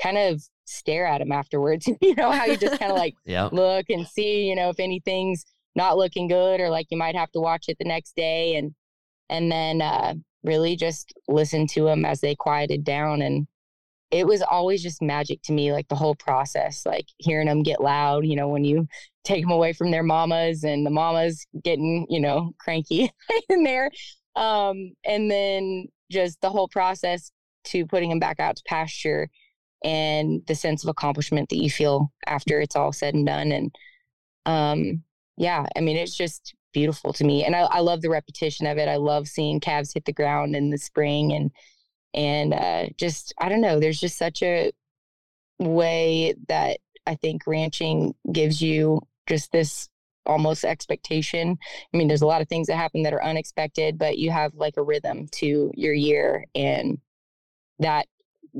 kind 0.00 0.16
of 0.16 0.42
stare 0.64 1.06
at 1.06 1.18
them 1.18 1.30
afterwards 1.30 1.86
you 2.00 2.14
know 2.14 2.30
how 2.30 2.46
you 2.46 2.56
just 2.56 2.78
kind 2.78 2.90
of 2.90 2.96
like 2.96 3.14
look 3.52 3.84
and 3.90 4.06
see 4.06 4.48
you 4.48 4.56
know 4.56 4.70
if 4.70 4.80
anything's 4.80 5.44
not 5.76 5.98
looking 5.98 6.28
good 6.28 6.60
or 6.60 6.70
like 6.70 6.86
you 6.88 6.96
might 6.96 7.14
have 7.14 7.30
to 7.32 7.40
watch 7.40 7.66
it 7.68 7.76
the 7.78 7.84
next 7.84 8.16
day 8.16 8.56
and 8.56 8.72
and 9.28 9.52
then 9.52 9.82
uh 9.82 10.14
really 10.42 10.74
just 10.74 11.12
listen 11.28 11.66
to 11.66 11.84
them 11.84 12.06
as 12.06 12.20
they 12.20 12.34
quieted 12.34 12.84
down 12.84 13.20
and 13.20 13.46
it 14.14 14.28
was 14.28 14.42
always 14.42 14.80
just 14.80 15.02
magic 15.02 15.42
to 15.42 15.52
me 15.52 15.72
like 15.72 15.88
the 15.88 15.94
whole 15.96 16.14
process 16.14 16.86
like 16.86 17.06
hearing 17.18 17.48
them 17.48 17.64
get 17.64 17.80
loud 17.80 18.24
you 18.24 18.36
know 18.36 18.48
when 18.48 18.64
you 18.64 18.86
take 19.24 19.42
them 19.42 19.50
away 19.50 19.72
from 19.72 19.90
their 19.90 20.04
mamas 20.04 20.62
and 20.62 20.86
the 20.86 20.90
mamas 20.90 21.46
getting 21.64 22.06
you 22.08 22.20
know 22.20 22.52
cranky 22.58 23.10
in 23.48 23.64
there. 23.64 23.90
Um 24.36 24.92
and 25.04 25.30
then 25.30 25.86
just 26.10 26.40
the 26.40 26.50
whole 26.50 26.68
process 26.68 27.32
to 27.64 27.86
putting 27.86 28.10
them 28.10 28.20
back 28.20 28.38
out 28.38 28.56
to 28.56 28.62
pasture 28.66 29.28
and 29.82 30.42
the 30.46 30.54
sense 30.54 30.84
of 30.84 30.90
accomplishment 30.90 31.48
that 31.48 31.62
you 31.62 31.70
feel 31.70 32.12
after 32.26 32.60
it's 32.60 32.76
all 32.76 32.92
said 32.92 33.14
and 33.14 33.26
done 33.26 33.50
and 33.50 33.74
um 34.46 35.02
yeah 35.36 35.66
i 35.76 35.80
mean 35.80 35.96
it's 35.96 36.16
just 36.16 36.54
beautiful 36.74 37.14
to 37.14 37.24
me. 37.24 37.44
And 37.44 37.56
I, 37.56 37.60
I 37.60 37.80
love 37.80 38.02
the 38.02 38.10
repetition 38.10 38.66
of 38.66 38.76
it. 38.76 38.88
I 38.88 38.96
love 38.96 39.26
seeing 39.26 39.60
calves 39.60 39.94
hit 39.94 40.04
the 40.04 40.12
ground 40.12 40.54
in 40.54 40.68
the 40.68 40.76
spring 40.76 41.32
and 41.32 41.50
and 42.14 42.54
uh, 42.54 42.86
just 42.96 43.34
i 43.38 43.48
don't 43.48 43.60
know 43.60 43.78
there's 43.78 44.00
just 44.00 44.16
such 44.16 44.42
a 44.42 44.72
way 45.58 46.34
that 46.48 46.78
i 47.06 47.14
think 47.14 47.42
ranching 47.46 48.14
gives 48.32 48.62
you 48.62 49.00
just 49.26 49.52
this 49.52 49.88
almost 50.26 50.64
expectation. 50.64 51.58
I 51.92 51.96
mean 51.96 52.08
there's 52.08 52.22
a 52.22 52.26
lot 52.26 52.42
of 52.42 52.48
things 52.48 52.66
that 52.68 52.76
happen 52.76 53.02
that 53.02 53.12
are 53.12 53.22
unexpected 53.22 53.98
but 53.98 54.18
you 54.18 54.30
have 54.30 54.54
like 54.54 54.76
a 54.76 54.82
rhythm 54.82 55.28
to 55.32 55.70
your 55.74 55.94
year 55.94 56.46
and 56.54 56.98
that 57.78 58.06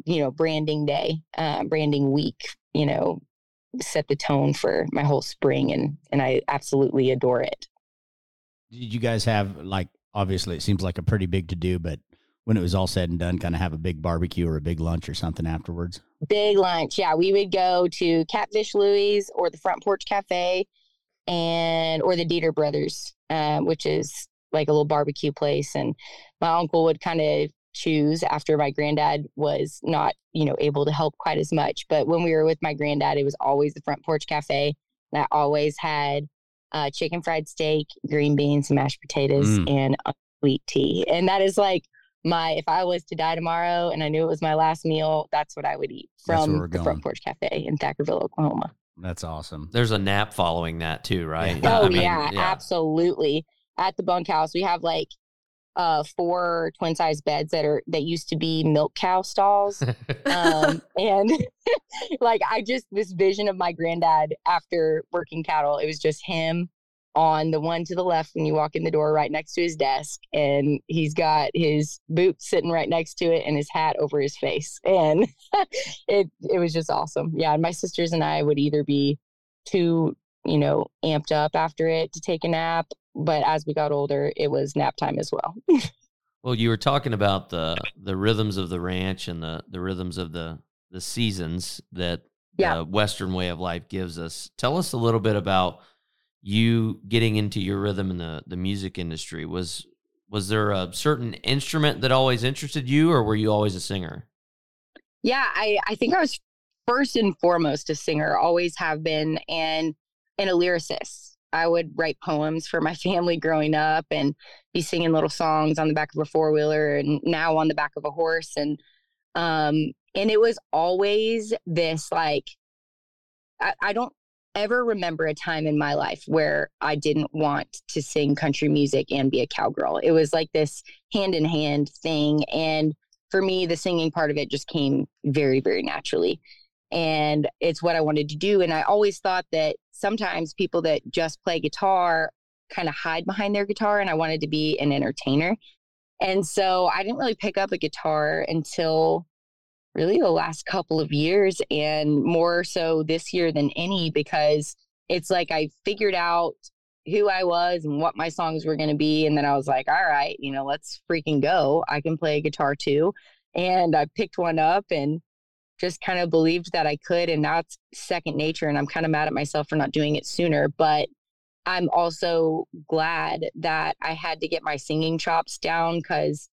you 0.04 0.20
know 0.20 0.30
branding 0.30 0.86
day 0.86 1.20
uh, 1.38 1.64
branding 1.64 2.12
week 2.12 2.42
you 2.72 2.86
know 2.86 3.20
set 3.80 4.08
the 4.08 4.16
tone 4.16 4.52
for 4.52 4.86
my 4.92 5.02
whole 5.02 5.22
spring 5.22 5.72
and 5.72 5.96
and 6.12 6.22
i 6.22 6.40
absolutely 6.48 7.10
adore 7.10 7.42
it. 7.42 7.68
Did 8.70 8.92
you 8.92 9.00
guys 9.00 9.24
have 9.24 9.56
like 9.58 9.88
obviously 10.12 10.56
it 10.56 10.62
seems 10.62 10.82
like 10.82 10.98
a 10.98 11.02
pretty 11.02 11.26
big 11.26 11.48
to 11.48 11.56
do 11.56 11.78
but 11.78 11.98
when 12.44 12.56
it 12.56 12.60
was 12.60 12.74
all 12.74 12.86
said 12.86 13.10
and 13.10 13.18
done, 13.18 13.38
kind 13.38 13.54
of 13.54 13.60
have 13.60 13.72
a 13.72 13.78
big 13.78 14.02
barbecue 14.02 14.46
or 14.46 14.56
a 14.56 14.60
big 14.60 14.80
lunch 14.80 15.08
or 15.08 15.14
something 15.14 15.46
afterwards? 15.46 16.00
Big 16.28 16.58
lunch. 16.58 16.98
Yeah. 16.98 17.14
We 17.14 17.32
would 17.32 17.50
go 17.50 17.88
to 17.92 18.24
Catfish 18.26 18.74
Louie's 18.74 19.30
or 19.34 19.50
the 19.50 19.58
Front 19.58 19.82
Porch 19.82 20.04
Cafe 20.06 20.66
and 21.26 22.02
or 22.02 22.16
the 22.16 22.26
Dieter 22.26 22.54
Brothers, 22.54 23.14
uh, 23.30 23.60
which 23.60 23.86
is 23.86 24.28
like 24.52 24.68
a 24.68 24.72
little 24.72 24.84
barbecue 24.84 25.32
place. 25.32 25.74
And 25.74 25.94
my 26.40 26.50
uncle 26.50 26.84
would 26.84 27.00
kind 27.00 27.20
of 27.20 27.50
choose 27.72 28.22
after 28.22 28.56
my 28.56 28.70
granddad 28.70 29.26
was 29.36 29.80
not, 29.82 30.14
you 30.32 30.44
know, 30.44 30.54
able 30.58 30.84
to 30.84 30.92
help 30.92 31.16
quite 31.18 31.38
as 31.38 31.52
much. 31.52 31.86
But 31.88 32.06
when 32.06 32.22
we 32.22 32.32
were 32.32 32.44
with 32.44 32.58
my 32.62 32.74
granddad, 32.74 33.18
it 33.18 33.24
was 33.24 33.36
always 33.40 33.74
the 33.74 33.82
front 33.82 34.04
porch 34.04 34.26
cafe 34.26 34.74
that 35.12 35.28
always 35.30 35.76
had 35.78 36.28
uh, 36.72 36.90
chicken 36.92 37.22
fried 37.22 37.48
steak, 37.48 37.86
green 38.08 38.36
beans, 38.36 38.70
mashed 38.70 39.00
potatoes, 39.00 39.58
mm. 39.58 39.70
and 39.70 39.96
sweet 40.40 40.62
tea. 40.66 41.06
And 41.08 41.28
that 41.28 41.40
is 41.40 41.56
like 41.56 41.84
my 42.24 42.52
if 42.52 42.64
I 42.66 42.84
was 42.84 43.04
to 43.04 43.14
die 43.14 43.34
tomorrow 43.34 43.90
and 43.90 44.02
I 44.02 44.08
knew 44.08 44.22
it 44.22 44.28
was 44.28 44.42
my 44.42 44.54
last 44.54 44.84
meal, 44.84 45.28
that's 45.30 45.56
what 45.56 45.64
I 45.64 45.76
would 45.76 45.90
eat 45.90 46.10
from 46.24 46.58
the 46.58 46.68
going. 46.68 46.84
Front 46.84 47.02
Porch 47.02 47.20
Cafe 47.22 47.64
in 47.66 47.76
Thackerville, 47.76 48.22
Oklahoma. 48.22 48.72
That's 48.96 49.24
awesome. 49.24 49.68
There's 49.72 49.90
a 49.90 49.98
nap 49.98 50.32
following 50.32 50.78
that 50.78 51.04
too, 51.04 51.26
right? 51.26 51.62
Yeah. 51.62 51.80
Oh 51.80 51.86
I 51.86 51.88
mean, 51.88 52.02
yeah, 52.02 52.30
yeah, 52.32 52.40
absolutely. 52.40 53.44
At 53.76 53.96
the 53.96 54.02
bunkhouse, 54.02 54.54
we 54.54 54.62
have 54.62 54.82
like 54.82 55.08
uh 55.76 56.04
four 56.16 56.70
twin 56.78 56.94
size 56.94 57.20
beds 57.20 57.50
that 57.50 57.64
are 57.64 57.82
that 57.88 58.02
used 58.02 58.28
to 58.28 58.36
be 58.36 58.62
milk 58.62 58.94
cow 58.94 59.22
stalls. 59.22 59.82
um 60.26 60.80
and 60.96 61.30
like 62.20 62.40
I 62.48 62.62
just 62.62 62.86
this 62.92 63.12
vision 63.12 63.48
of 63.48 63.56
my 63.56 63.72
granddad 63.72 64.34
after 64.46 65.04
working 65.12 65.42
cattle, 65.42 65.78
it 65.78 65.86
was 65.86 65.98
just 65.98 66.24
him 66.24 66.68
on 67.14 67.50
the 67.50 67.60
one 67.60 67.84
to 67.84 67.94
the 67.94 68.04
left 68.04 68.30
when 68.34 68.44
you 68.44 68.54
walk 68.54 68.74
in 68.74 68.84
the 68.84 68.90
door 68.90 69.12
right 69.12 69.30
next 69.30 69.54
to 69.54 69.62
his 69.62 69.76
desk 69.76 70.20
and 70.32 70.80
he's 70.86 71.14
got 71.14 71.50
his 71.54 72.00
boots 72.08 72.48
sitting 72.50 72.70
right 72.70 72.88
next 72.88 73.14
to 73.14 73.26
it 73.26 73.44
and 73.46 73.56
his 73.56 73.70
hat 73.70 73.96
over 73.98 74.20
his 74.20 74.36
face. 74.36 74.80
And 74.94 75.26
it 76.08 76.30
it 76.42 76.58
was 76.58 76.72
just 76.72 76.90
awesome. 76.90 77.32
Yeah 77.34 77.52
And 77.52 77.62
my 77.62 77.70
sisters 77.72 78.12
and 78.12 78.22
i 78.22 78.42
would 78.42 78.58
either 78.58 78.84
be 78.84 79.18
too 79.64 80.16
you 80.44 80.58
know 80.58 80.86
amped 81.04 81.32
up 81.32 81.54
after 81.54 81.88
it 81.88 82.12
to 82.12 82.20
take 82.20 82.44
a 82.44 82.48
nap 82.48 82.86
but 83.14 83.42
as 83.46 83.64
we 83.66 83.74
got 83.74 83.92
older 83.92 84.32
it 84.36 84.50
was 84.50 84.76
nap 84.76 84.96
time 84.96 85.18
as 85.18 85.30
well. 85.32 85.54
Well 86.44 86.54
you 86.54 86.68
were 86.68 86.76
talking 86.76 87.14
about 87.14 87.48
the 87.48 87.78
the 87.96 88.16
rhythms 88.16 88.58
of 88.58 88.68
the 88.68 88.78
ranch 88.78 89.28
and 89.28 89.42
the 89.42 89.64
the 89.66 89.80
rhythms 89.80 90.18
of 90.18 90.32
the 90.32 90.58
the 90.90 91.00
seasons 91.00 91.80
that 91.92 92.20
yeah. 92.58 92.76
the 92.76 92.84
western 92.84 93.32
way 93.32 93.48
of 93.48 93.58
life 93.58 93.88
gives 93.88 94.18
us. 94.18 94.50
Tell 94.58 94.76
us 94.76 94.92
a 94.92 94.98
little 94.98 95.20
bit 95.20 95.36
about 95.36 95.80
you 96.46 97.00
getting 97.08 97.36
into 97.36 97.58
your 97.58 97.80
rhythm 97.80 98.10
in 98.10 98.18
the 98.18 98.42
the 98.46 98.56
music 98.56 98.98
industry 98.98 99.46
was 99.46 99.86
was 100.28 100.48
there 100.48 100.72
a 100.72 100.92
certain 100.92 101.34
instrument 101.34 102.02
that 102.02 102.12
always 102.12 102.44
interested 102.44 102.88
you 102.88 103.10
or 103.10 103.22
were 103.22 103.34
you 103.34 103.50
always 103.50 103.74
a 103.74 103.80
singer? 103.80 104.26
Yeah 105.22 105.46
i 105.54 105.78
i 105.86 105.94
think 105.94 106.14
i 106.14 106.20
was 106.20 106.38
first 106.86 107.16
and 107.16 107.36
foremost 107.38 107.88
a 107.88 107.94
singer 107.94 108.36
always 108.36 108.76
have 108.76 109.02
been 109.02 109.38
and 109.48 109.94
and 110.38 110.50
a 110.50 110.52
lyricist. 110.52 111.36
I 111.52 111.68
would 111.68 111.92
write 111.94 112.18
poems 112.22 112.66
for 112.66 112.80
my 112.80 112.94
family 113.06 113.38
growing 113.38 113.74
up 113.74 114.04
and 114.10 114.34
be 114.74 114.82
singing 114.82 115.12
little 115.12 115.30
songs 115.30 115.78
on 115.78 115.88
the 115.88 115.94
back 115.94 116.10
of 116.14 116.20
a 116.20 116.26
four-wheeler 116.26 116.96
and 116.96 117.20
now 117.24 117.56
on 117.56 117.68
the 117.68 117.74
back 117.74 117.92
of 117.96 118.04
a 118.04 118.10
horse 118.10 118.52
and 118.56 118.78
um 119.34 119.92
and 120.14 120.30
it 120.30 120.40
was 120.40 120.58
always 120.72 121.54
this 121.66 122.12
like 122.12 122.50
I, 123.62 123.72
I 123.80 123.92
don't 123.94 124.12
ever 124.54 124.84
remember 124.84 125.26
a 125.26 125.34
time 125.34 125.66
in 125.66 125.78
my 125.78 125.94
life 125.94 126.22
where 126.26 126.70
I 126.80 126.96
didn't 126.96 127.32
want 127.32 127.82
to 127.88 128.02
sing 128.02 128.34
country 128.34 128.68
music 128.68 129.10
and 129.10 129.30
be 129.30 129.40
a 129.40 129.46
cowgirl. 129.46 129.98
It 129.98 130.12
was 130.12 130.32
like 130.32 130.50
this 130.52 130.82
hand 131.12 131.34
in 131.34 131.44
hand 131.44 131.90
thing. 132.02 132.44
And 132.44 132.94
for 133.30 133.42
me, 133.42 133.66
the 133.66 133.76
singing 133.76 134.10
part 134.10 134.30
of 134.30 134.36
it 134.36 134.50
just 134.50 134.68
came 134.68 135.06
very, 135.24 135.60
very 135.60 135.82
naturally. 135.82 136.40
And 136.92 137.48
it's 137.60 137.82
what 137.82 137.96
I 137.96 138.00
wanted 138.00 138.28
to 138.28 138.36
do. 138.36 138.60
And 138.60 138.72
I 138.72 138.82
always 138.82 139.18
thought 139.18 139.46
that 139.52 139.76
sometimes 139.90 140.54
people 140.54 140.82
that 140.82 141.02
just 141.10 141.42
play 141.42 141.58
guitar 141.58 142.30
kind 142.70 142.88
of 142.88 142.94
hide 142.94 143.24
behind 143.24 143.54
their 143.54 143.66
guitar. 143.66 144.00
And 144.00 144.08
I 144.08 144.14
wanted 144.14 144.40
to 144.42 144.48
be 144.48 144.78
an 144.78 144.92
entertainer. 144.92 145.56
And 146.20 146.46
so 146.46 146.86
I 146.86 147.02
didn't 147.02 147.18
really 147.18 147.34
pick 147.34 147.58
up 147.58 147.72
a 147.72 147.78
guitar 147.78 148.46
until 148.48 149.26
really 149.94 150.18
the 150.18 150.30
last 150.30 150.66
couple 150.66 151.00
of 151.00 151.12
years 151.12 151.60
and 151.70 152.22
more 152.22 152.64
so 152.64 153.02
this 153.02 153.32
year 153.32 153.52
than 153.52 153.70
any 153.76 154.10
because 154.10 154.74
it's 155.08 155.30
like 155.30 155.50
I 155.50 155.70
figured 155.84 156.14
out 156.14 156.54
who 157.06 157.28
I 157.28 157.44
was 157.44 157.84
and 157.84 158.00
what 158.00 158.16
my 158.16 158.28
songs 158.28 158.64
were 158.64 158.76
going 158.76 158.88
to 158.88 158.96
be. 158.96 159.26
And 159.26 159.36
then 159.36 159.44
I 159.44 159.56
was 159.56 159.66
like, 159.66 159.88
all 159.88 159.94
right, 159.94 160.36
you 160.38 160.50
know, 160.50 160.64
let's 160.64 161.02
freaking 161.10 161.40
go. 161.40 161.84
I 161.88 162.00
can 162.00 162.16
play 162.16 162.40
guitar 162.40 162.74
too. 162.74 163.12
And 163.54 163.94
I 163.94 164.06
picked 164.16 164.38
one 164.38 164.58
up 164.58 164.86
and 164.90 165.20
just 165.78 166.00
kind 166.00 166.18
of 166.18 166.30
believed 166.30 166.72
that 166.72 166.86
I 166.86 166.96
could. 166.96 167.28
And 167.28 167.42
now 167.42 167.58
it's 167.58 167.78
second 167.92 168.36
nature. 168.36 168.68
And 168.68 168.78
I'm 168.78 168.86
kind 168.86 169.04
of 169.04 169.12
mad 169.12 169.28
at 169.28 169.34
myself 169.34 169.68
for 169.68 169.76
not 169.76 169.92
doing 169.92 170.16
it 170.16 170.26
sooner. 170.26 170.68
But 170.68 171.08
I'm 171.66 171.88
also 171.90 172.66
glad 172.88 173.46
that 173.56 173.96
I 174.00 174.14
had 174.14 174.40
to 174.40 174.48
get 174.48 174.62
my 174.62 174.76
singing 174.76 175.18
chops 175.18 175.58
down 175.58 175.98
because 175.98 176.48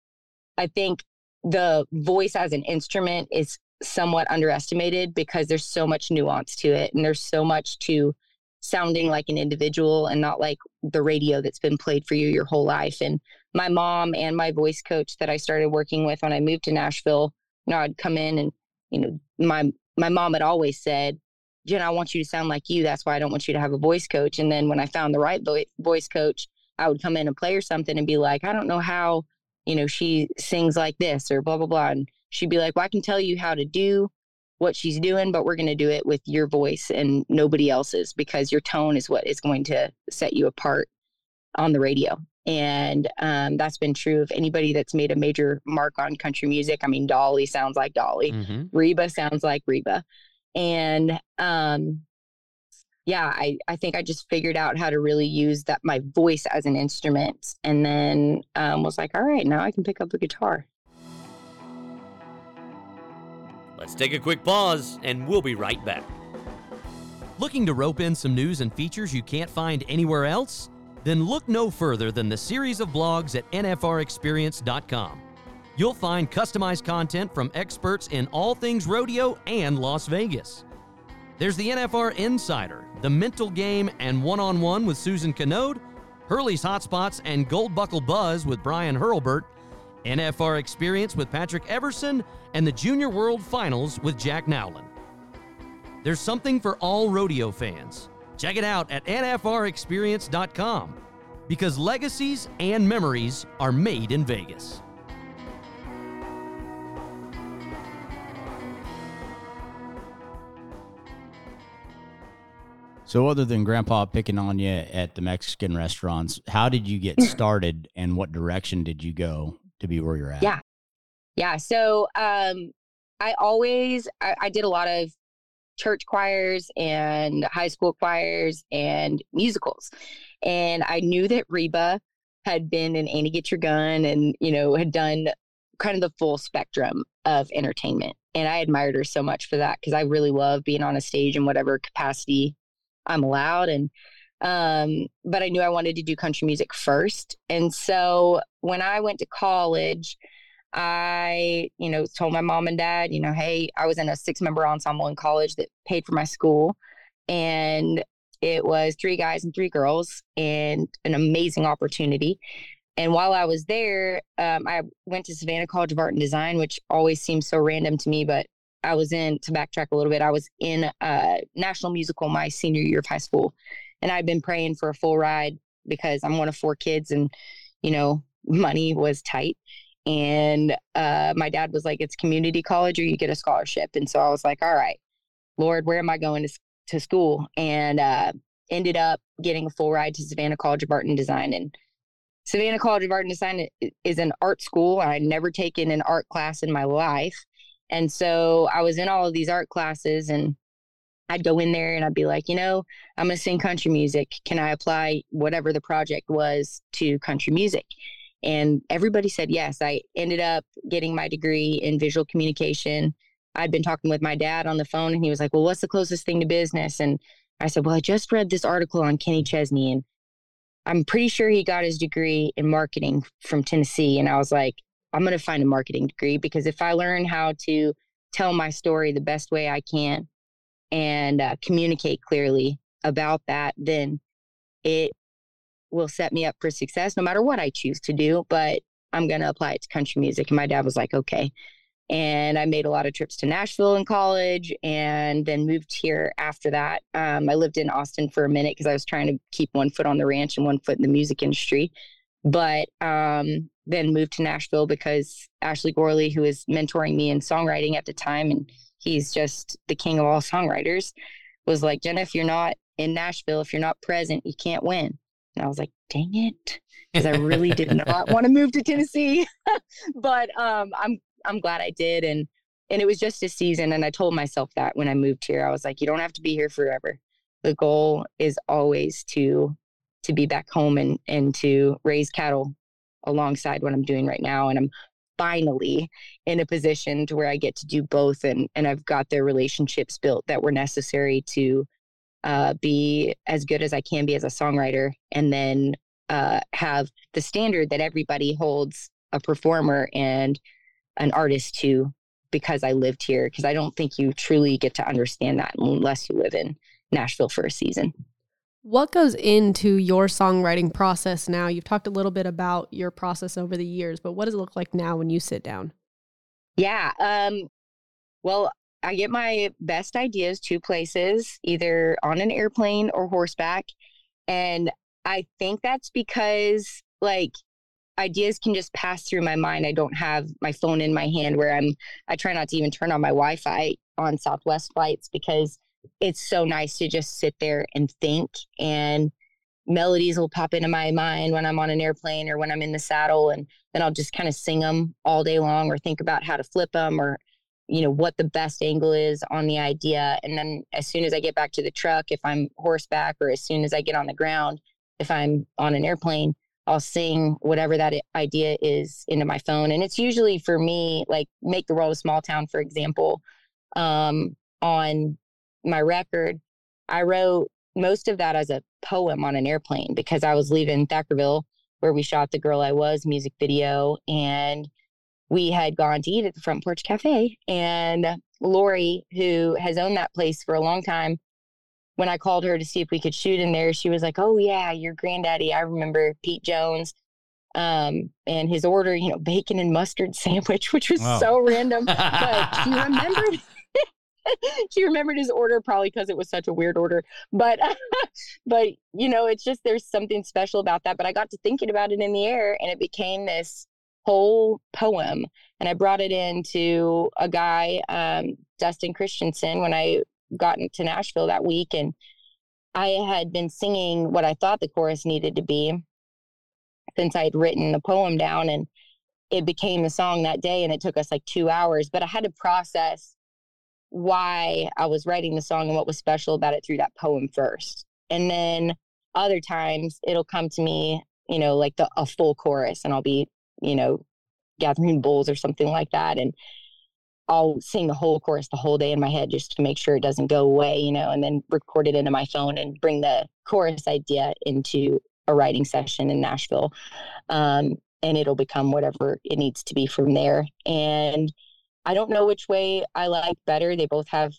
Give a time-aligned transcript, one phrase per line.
[0.57, 1.03] I think
[1.43, 6.93] the voice as an instrument is somewhat underestimated because there's so much nuance to it
[6.93, 8.13] and there's so much to
[8.59, 12.45] sounding like an individual and not like the radio that's been played for you your
[12.45, 12.97] whole life.
[13.01, 13.19] And
[13.55, 16.71] my mom and my voice coach that I started working with when I moved to
[16.71, 17.33] Nashville
[17.65, 18.51] you know I'd come in and
[18.89, 21.19] you know my my mom had always said
[21.67, 22.83] Jen I want you to sound like you.
[22.83, 24.39] That's why I don't want you to have a voice coach.
[24.39, 27.37] And then when I found the right vo- voice coach I would come in and
[27.37, 29.23] play or something and be like I don't know how
[29.65, 31.89] you know, she sings like this or blah, blah, blah.
[31.89, 34.09] And she'd be like, well, I can tell you how to do
[34.57, 38.13] what she's doing, but we're going to do it with your voice and nobody else's
[38.13, 40.87] because your tone is what is going to set you apart
[41.55, 42.17] on the radio.
[42.45, 46.79] And um, that's been true of anybody that's made a major mark on country music.
[46.83, 48.63] I mean, Dolly sounds like Dolly, mm-hmm.
[48.71, 50.03] Reba sounds like Reba.
[50.55, 52.01] And um,
[53.05, 56.45] yeah, I, I think I just figured out how to really use that my voice
[56.47, 60.09] as an instrument and then um, was like, all right, now I can pick up
[60.09, 60.65] the guitar.
[63.77, 66.03] Let's take a quick pause and we'll be right back.
[67.39, 70.69] Looking to rope in some news and features you can't find anywhere else?
[71.03, 75.21] Then look no further than the series of blogs at nfrexperience.com.
[75.75, 80.65] You'll find customized content from experts in all things rodeo and Las Vegas.
[81.39, 85.79] There's the NFR Insider, the mental game and one on one with Susan Kanode,
[86.27, 89.43] Hurley's Hotspots and Gold Buckle Buzz with Brian Hurlburt,
[90.05, 94.85] NFR Experience with Patrick Everson, and the Junior World Finals with Jack Nowlin.
[96.03, 98.09] There's something for all rodeo fans.
[98.37, 100.95] Check it out at NFRExperience.com
[101.47, 104.81] because legacies and memories are made in Vegas.
[113.11, 117.21] So, other than Grandpa picking on you at the Mexican restaurants, how did you get
[117.21, 120.41] started, and what direction did you go to be where you're at?
[120.41, 120.61] Yeah,
[121.35, 121.57] yeah.
[121.57, 122.71] So, um,
[123.19, 125.11] I always I, I did a lot of
[125.77, 129.91] church choirs and high school choirs and musicals,
[130.41, 131.99] and I knew that Reba
[132.45, 135.27] had been in Annie Get Your Gun, and you know had done
[135.79, 138.15] kind of the full spectrum of entertainment.
[138.33, 141.01] And I admired her so much for that because I really love being on a
[141.01, 142.55] stage in whatever capacity
[143.05, 143.69] I'm allowed.
[143.69, 143.89] And
[144.41, 147.37] Um, but I knew I wanted to do country music first.
[147.47, 150.17] And so when I went to college,
[150.73, 154.15] I, you know, told my mom and dad, you know, hey, I was in a
[154.15, 156.75] six member ensemble in college that paid for my school.
[157.27, 158.03] And
[158.41, 162.39] it was three guys and three girls and an amazing opportunity.
[162.97, 166.57] And while I was there, um, I went to Savannah College of Art and Design,
[166.57, 168.47] which always seems so random to me, but
[168.83, 172.47] I was in, to backtrack a little bit, I was in a national musical my
[172.47, 173.53] senior year of high school.
[174.01, 177.29] And I'd been praying for a full ride because I'm one of four kids and,
[177.81, 179.57] you know, money was tight.
[180.07, 183.91] And uh, my dad was like, it's community college or you get a scholarship.
[183.95, 184.99] And so I was like, all right,
[185.57, 187.47] Lord, where am I going to, to school?
[187.55, 188.33] And uh,
[188.71, 191.53] ended up getting a full ride to Savannah College of Art and Design.
[191.53, 191.75] And
[192.45, 193.67] Savannah College of Art and Design
[194.03, 194.99] is an art school.
[194.99, 197.45] I'd never taken an art class in my life.
[197.91, 200.55] And so I was in all of these art classes and
[201.29, 202.83] I'd go in there and I'd be like, you know,
[203.17, 204.33] I'm going to sing country music.
[204.45, 207.85] Can I apply whatever the project was to country music?
[208.43, 209.81] And everybody said yes.
[209.81, 213.13] I ended up getting my degree in visual communication.
[213.55, 215.81] I'd been talking with my dad on the phone and he was like, well, what's
[215.81, 216.99] the closest thing to business?
[216.99, 217.19] And
[217.59, 220.03] I said, well, I just read this article on Kenny Chesney and
[220.85, 224.17] I'm pretty sure he got his degree in marketing from Tennessee.
[224.19, 224.75] And I was like,
[225.13, 227.93] I'm going to find a marketing degree because if I learn how to
[228.31, 230.27] tell my story the best way I can
[230.91, 234.19] and uh, communicate clearly about that, then
[234.83, 235.11] it
[235.91, 238.45] will set me up for success no matter what I choose to do.
[238.49, 238.81] But
[239.13, 240.49] I'm going to apply it to country music.
[240.49, 241.51] And my dad was like, okay.
[242.09, 246.33] And I made a lot of trips to Nashville in college and then moved here
[246.37, 247.03] after that.
[247.13, 249.89] Um, I lived in Austin for a minute because I was trying to keep one
[249.89, 251.91] foot on the ranch and one foot in the music industry.
[252.43, 257.95] But um, then moved to Nashville because Ashley Gorley, who was mentoring me in songwriting
[257.95, 261.13] at the time, and he's just the king of all songwriters,
[261.65, 265.17] was like, Jenna, if you're not in Nashville, if you're not present, you can't win.
[265.55, 266.79] And I was like, dang it.
[267.11, 269.47] Because I really did not want to move to Tennessee.
[270.15, 272.23] but um, I'm I'm glad I did.
[272.23, 272.47] And
[272.89, 273.93] and it was just a season.
[273.93, 275.65] And I told myself that when I moved here.
[275.65, 277.17] I was like, you don't have to be here forever.
[277.63, 279.75] The goal is always to
[280.23, 282.75] to be back home and and to raise cattle
[283.25, 284.69] alongside what I'm doing right now.
[284.69, 284.91] And I'm
[285.37, 286.09] finally
[286.45, 289.43] in a position to where I get to do both and and I've got the
[289.43, 291.85] relationships built that were necessary to
[292.43, 295.95] uh, be as good as I can be as a songwriter and then
[296.29, 300.59] uh, have the standard that everybody holds a performer and
[301.17, 302.13] an artist to
[302.51, 306.29] because I lived here because I don't think you truly get to understand that unless
[306.29, 306.75] you live in
[307.11, 308.13] Nashville for a season.
[308.83, 311.67] What goes into your songwriting process now?
[311.67, 314.57] You've talked a little bit about your process over the years, but what does it
[314.57, 315.93] look like now when you sit down?
[316.77, 317.11] Yeah.
[317.19, 317.67] Um,
[318.41, 318.71] well,
[319.03, 323.85] I get my best ideas two places, either on an airplane or horseback.
[324.47, 324.91] And
[325.25, 327.51] I think that's because, like,
[328.17, 329.85] ideas can just pass through my mind.
[329.85, 331.93] I don't have my phone in my hand where I'm,
[332.27, 335.77] I try not to even turn on my Wi Fi on Southwest flights because
[336.19, 339.31] it's so nice to just sit there and think and
[339.87, 342.91] melodies will pop into my mind when I'm on an airplane or when I'm in
[342.91, 346.21] the saddle and then I'll just kind of sing them all day long or think
[346.21, 347.37] about how to flip them or
[347.87, 351.33] you know what the best angle is on the idea and then as soon as
[351.33, 354.15] I get back to the truck if I'm horseback or as soon as I get
[354.15, 354.79] on the ground
[355.19, 356.55] if I'm on an airplane
[356.87, 361.47] I'll sing whatever that idea is into my phone and it's usually for me like
[361.61, 363.41] make the world a small town for example
[363.95, 365.37] um on
[365.83, 366.59] my record,
[367.09, 371.07] I wrote most of that as a poem on an airplane because I was leaving
[371.07, 371.63] Thackerville
[371.99, 374.89] where we shot the Girl I Was music video and
[375.49, 377.57] we had gone to eat at the Front Porch Cafe.
[377.67, 378.25] And
[378.59, 381.39] Lori, who has owned that place for a long time,
[382.15, 384.39] when I called her to see if we could shoot in there, she was like,
[384.39, 385.73] Oh, yeah, your granddaddy.
[385.73, 387.13] I remember Pete Jones
[387.75, 391.39] um, and his order, you know, bacon and mustard sandwich, which was oh.
[391.39, 392.05] so random.
[392.05, 393.61] But she remembered
[394.91, 397.79] she remembered his order probably because it was such a weird order but
[398.65, 401.89] but you know it's just there's something special about that but i got to thinking
[401.89, 403.87] about it in the air and it became this
[404.25, 405.45] whole poem
[405.79, 410.21] and i brought it into a guy um, dustin christensen when i
[410.57, 412.13] got to nashville that week and
[412.93, 416.03] i had been singing what i thought the chorus needed to be
[417.15, 418.87] since i had written the poem down and
[419.49, 422.27] it became the song that day and it took us like two hours but i
[422.27, 423.35] had to process
[424.11, 427.47] why I was writing the song and what was special about it through that poem
[427.53, 428.05] first.
[428.29, 428.93] And then
[429.35, 433.21] other times it'll come to me, you know, like the a full chorus and I'll
[433.21, 433.47] be,
[433.81, 434.23] you know,
[434.79, 436.37] gathering bulls or something like that.
[436.37, 436.53] And
[437.47, 440.17] I'll sing the whole chorus the whole day in my head just to make sure
[440.17, 443.21] it doesn't go away, you know, and then record it into my phone and bring
[443.21, 446.91] the chorus idea into a writing session in Nashville.
[447.47, 450.65] Um, and it'll become whatever it needs to be from there.
[450.85, 451.51] And
[452.05, 453.95] I don't know which way I like better.
[453.95, 454.53] They both have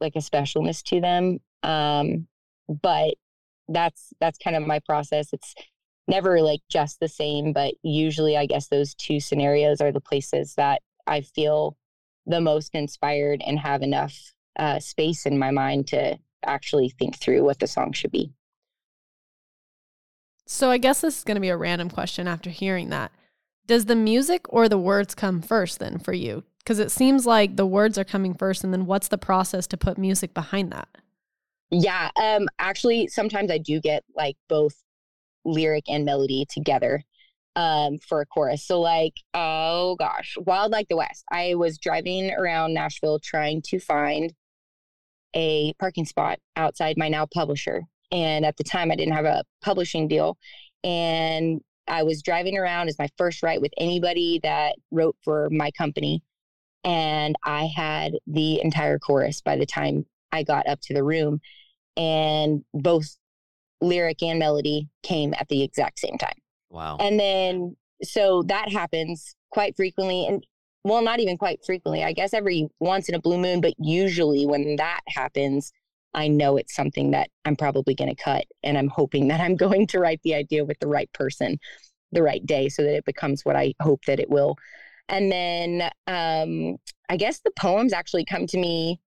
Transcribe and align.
like 0.00 0.14
a 0.16 0.20
specialness 0.20 0.82
to 0.84 1.00
them. 1.00 1.38
Um, 1.62 2.26
but 2.68 3.14
that's 3.68 4.12
that's 4.20 4.38
kind 4.38 4.56
of 4.56 4.66
my 4.66 4.80
process. 4.80 5.28
It's 5.32 5.54
never 6.08 6.40
like 6.40 6.60
just 6.70 7.00
the 7.00 7.08
same, 7.08 7.52
but 7.52 7.74
usually 7.82 8.36
I 8.36 8.46
guess 8.46 8.68
those 8.68 8.94
two 8.94 9.20
scenarios 9.20 9.80
are 9.80 9.92
the 9.92 10.00
places 10.00 10.54
that 10.56 10.82
I 11.06 11.20
feel 11.20 11.76
the 12.26 12.40
most 12.40 12.74
inspired 12.74 13.42
and 13.46 13.58
have 13.58 13.82
enough 13.82 14.16
uh, 14.58 14.78
space 14.78 15.26
in 15.26 15.38
my 15.38 15.50
mind 15.50 15.88
to 15.88 16.18
actually 16.44 16.88
think 16.88 17.16
through 17.16 17.44
what 17.44 17.58
the 17.58 17.66
song 17.66 17.92
should 17.92 18.12
be. 18.12 18.32
So 20.46 20.70
I 20.70 20.78
guess 20.78 21.00
this 21.00 21.18
is 21.18 21.24
going 21.24 21.34
to 21.36 21.40
be 21.40 21.48
a 21.48 21.56
random 21.56 21.90
question 21.90 22.28
after 22.28 22.50
hearing 22.50 22.90
that. 22.90 23.10
Does 23.66 23.86
the 23.86 23.96
music 23.96 24.42
or 24.48 24.68
the 24.68 24.78
words 24.78 25.14
come 25.14 25.42
first 25.42 25.80
then 25.80 25.98
for 25.98 26.12
you? 26.12 26.44
Because 26.66 26.80
it 26.80 26.90
seems 26.90 27.26
like 27.26 27.54
the 27.54 27.64
words 27.64 27.96
are 27.96 28.02
coming 28.02 28.34
first, 28.34 28.64
and 28.64 28.72
then 28.72 28.86
what's 28.86 29.06
the 29.06 29.18
process 29.18 29.68
to 29.68 29.76
put 29.76 29.98
music 29.98 30.34
behind 30.34 30.72
that? 30.72 30.88
Yeah, 31.70 32.10
um, 32.20 32.48
actually, 32.58 33.06
sometimes 33.06 33.52
I 33.52 33.58
do 33.58 33.80
get 33.80 34.02
like 34.16 34.36
both 34.48 34.74
lyric 35.44 35.84
and 35.88 36.04
melody 36.04 36.44
together 36.50 37.04
um, 37.54 37.98
for 37.98 38.20
a 38.20 38.26
chorus. 38.26 38.66
So, 38.66 38.80
like, 38.80 39.14
oh 39.32 39.94
gosh, 39.96 40.34
Wild 40.44 40.72
Like 40.72 40.88
the 40.88 40.96
West. 40.96 41.24
I 41.30 41.54
was 41.54 41.78
driving 41.78 42.32
around 42.32 42.74
Nashville 42.74 43.20
trying 43.20 43.62
to 43.66 43.78
find 43.78 44.32
a 45.36 45.72
parking 45.74 46.04
spot 46.04 46.40
outside 46.56 46.96
my 46.98 47.08
now 47.08 47.26
publisher. 47.32 47.82
And 48.10 48.44
at 48.44 48.56
the 48.56 48.64
time, 48.64 48.90
I 48.90 48.96
didn't 48.96 49.14
have 49.14 49.24
a 49.24 49.44
publishing 49.62 50.08
deal. 50.08 50.36
And 50.82 51.60
I 51.86 52.02
was 52.02 52.22
driving 52.22 52.58
around 52.58 52.88
as 52.88 52.98
my 52.98 53.08
first 53.16 53.44
write 53.44 53.60
with 53.60 53.72
anybody 53.78 54.40
that 54.42 54.74
wrote 54.90 55.16
for 55.22 55.48
my 55.50 55.70
company. 55.70 56.22
And 56.86 57.34
I 57.44 57.66
had 57.66 58.12
the 58.28 58.62
entire 58.62 58.98
chorus 58.98 59.42
by 59.42 59.56
the 59.56 59.66
time 59.66 60.06
I 60.30 60.44
got 60.44 60.68
up 60.68 60.80
to 60.82 60.94
the 60.94 61.02
room. 61.02 61.40
And 61.96 62.64
both 62.72 63.16
lyric 63.80 64.22
and 64.22 64.38
melody 64.38 64.88
came 65.02 65.34
at 65.34 65.48
the 65.48 65.62
exact 65.62 65.98
same 65.98 66.16
time. 66.16 66.38
Wow. 66.70 66.96
And 67.00 67.18
then, 67.18 67.76
so 68.02 68.42
that 68.44 68.70
happens 68.70 69.34
quite 69.50 69.76
frequently. 69.76 70.26
And 70.26 70.46
well, 70.84 71.02
not 71.02 71.18
even 71.18 71.36
quite 71.36 71.64
frequently, 71.66 72.04
I 72.04 72.12
guess 72.12 72.32
every 72.32 72.68
once 72.78 73.08
in 73.08 73.16
a 73.16 73.20
blue 73.20 73.38
moon, 73.38 73.60
but 73.60 73.74
usually 73.78 74.46
when 74.46 74.76
that 74.76 75.00
happens, 75.08 75.72
I 76.14 76.28
know 76.28 76.56
it's 76.56 76.74
something 76.74 77.10
that 77.10 77.30
I'm 77.44 77.56
probably 77.56 77.96
going 77.96 78.14
to 78.14 78.22
cut. 78.22 78.44
And 78.62 78.78
I'm 78.78 78.88
hoping 78.88 79.26
that 79.28 79.40
I'm 79.40 79.56
going 79.56 79.88
to 79.88 79.98
write 79.98 80.20
the 80.22 80.34
idea 80.34 80.64
with 80.64 80.78
the 80.78 80.86
right 80.86 81.12
person 81.12 81.58
the 82.12 82.22
right 82.22 82.46
day 82.46 82.68
so 82.68 82.82
that 82.82 82.94
it 82.94 83.04
becomes 83.04 83.44
what 83.44 83.56
I 83.56 83.74
hope 83.80 84.04
that 84.04 84.20
it 84.20 84.30
will. 84.30 84.56
And 85.08 85.30
then 85.30 85.90
um, 86.06 86.76
I 87.08 87.16
guess 87.16 87.40
the 87.40 87.52
poems 87.56 87.92
actually 87.92 88.24
come 88.24 88.46
to 88.48 88.58
me 88.58 89.00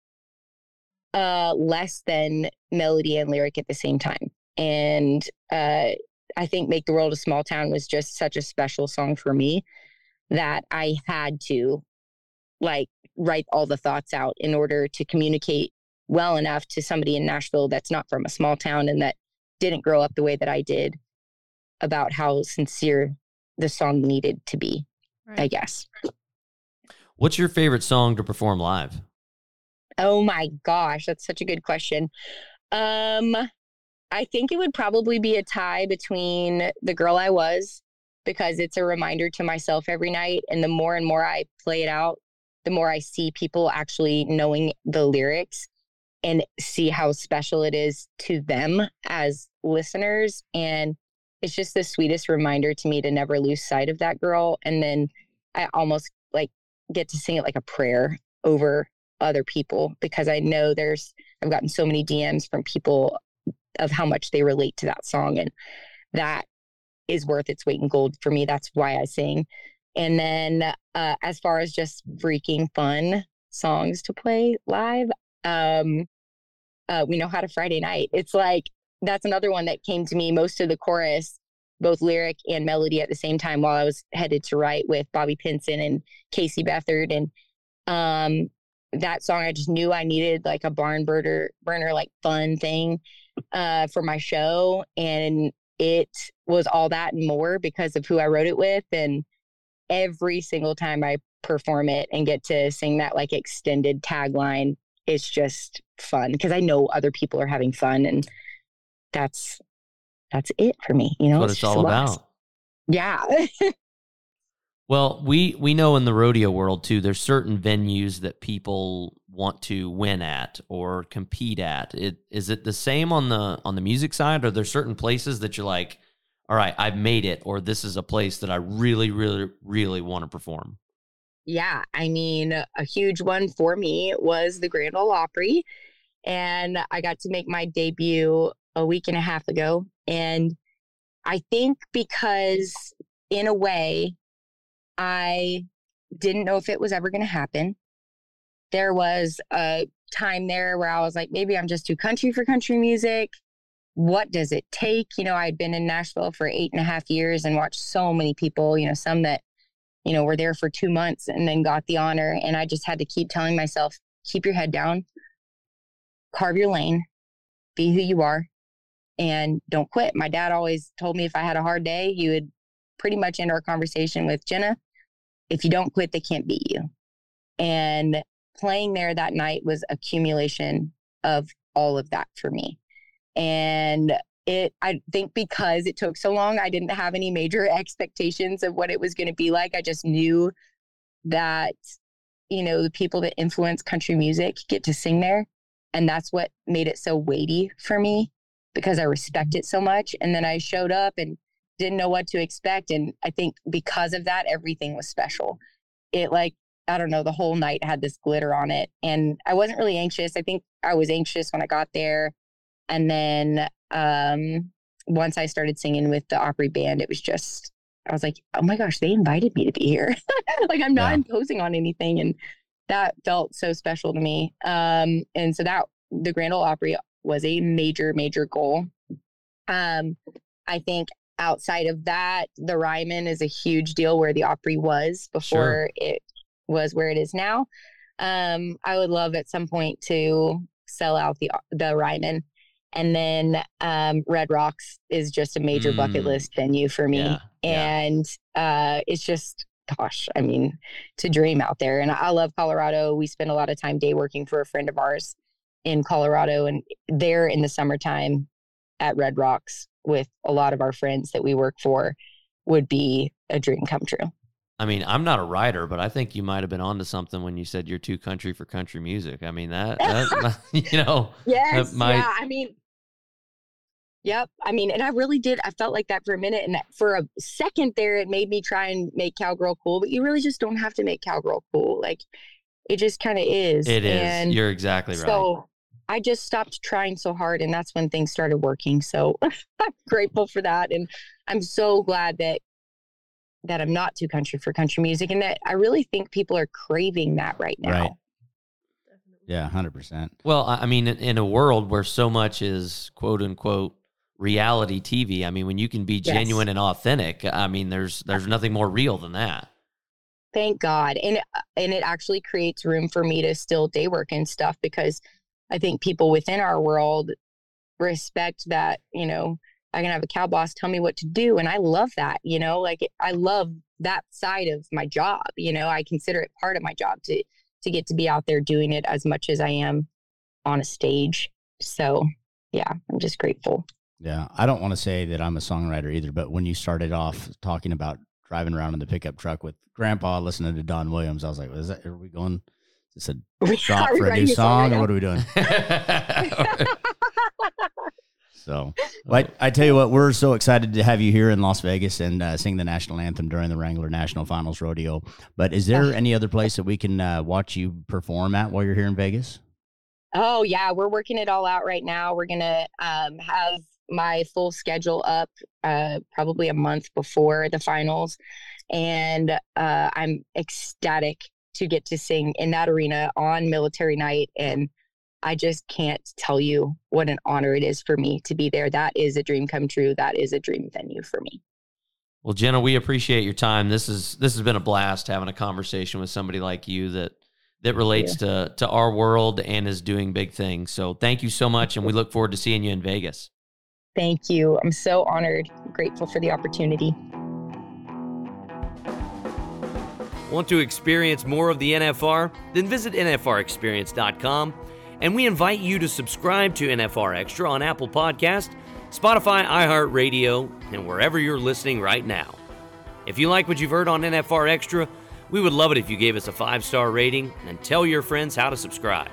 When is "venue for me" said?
246.55-247.19, 380.91-381.61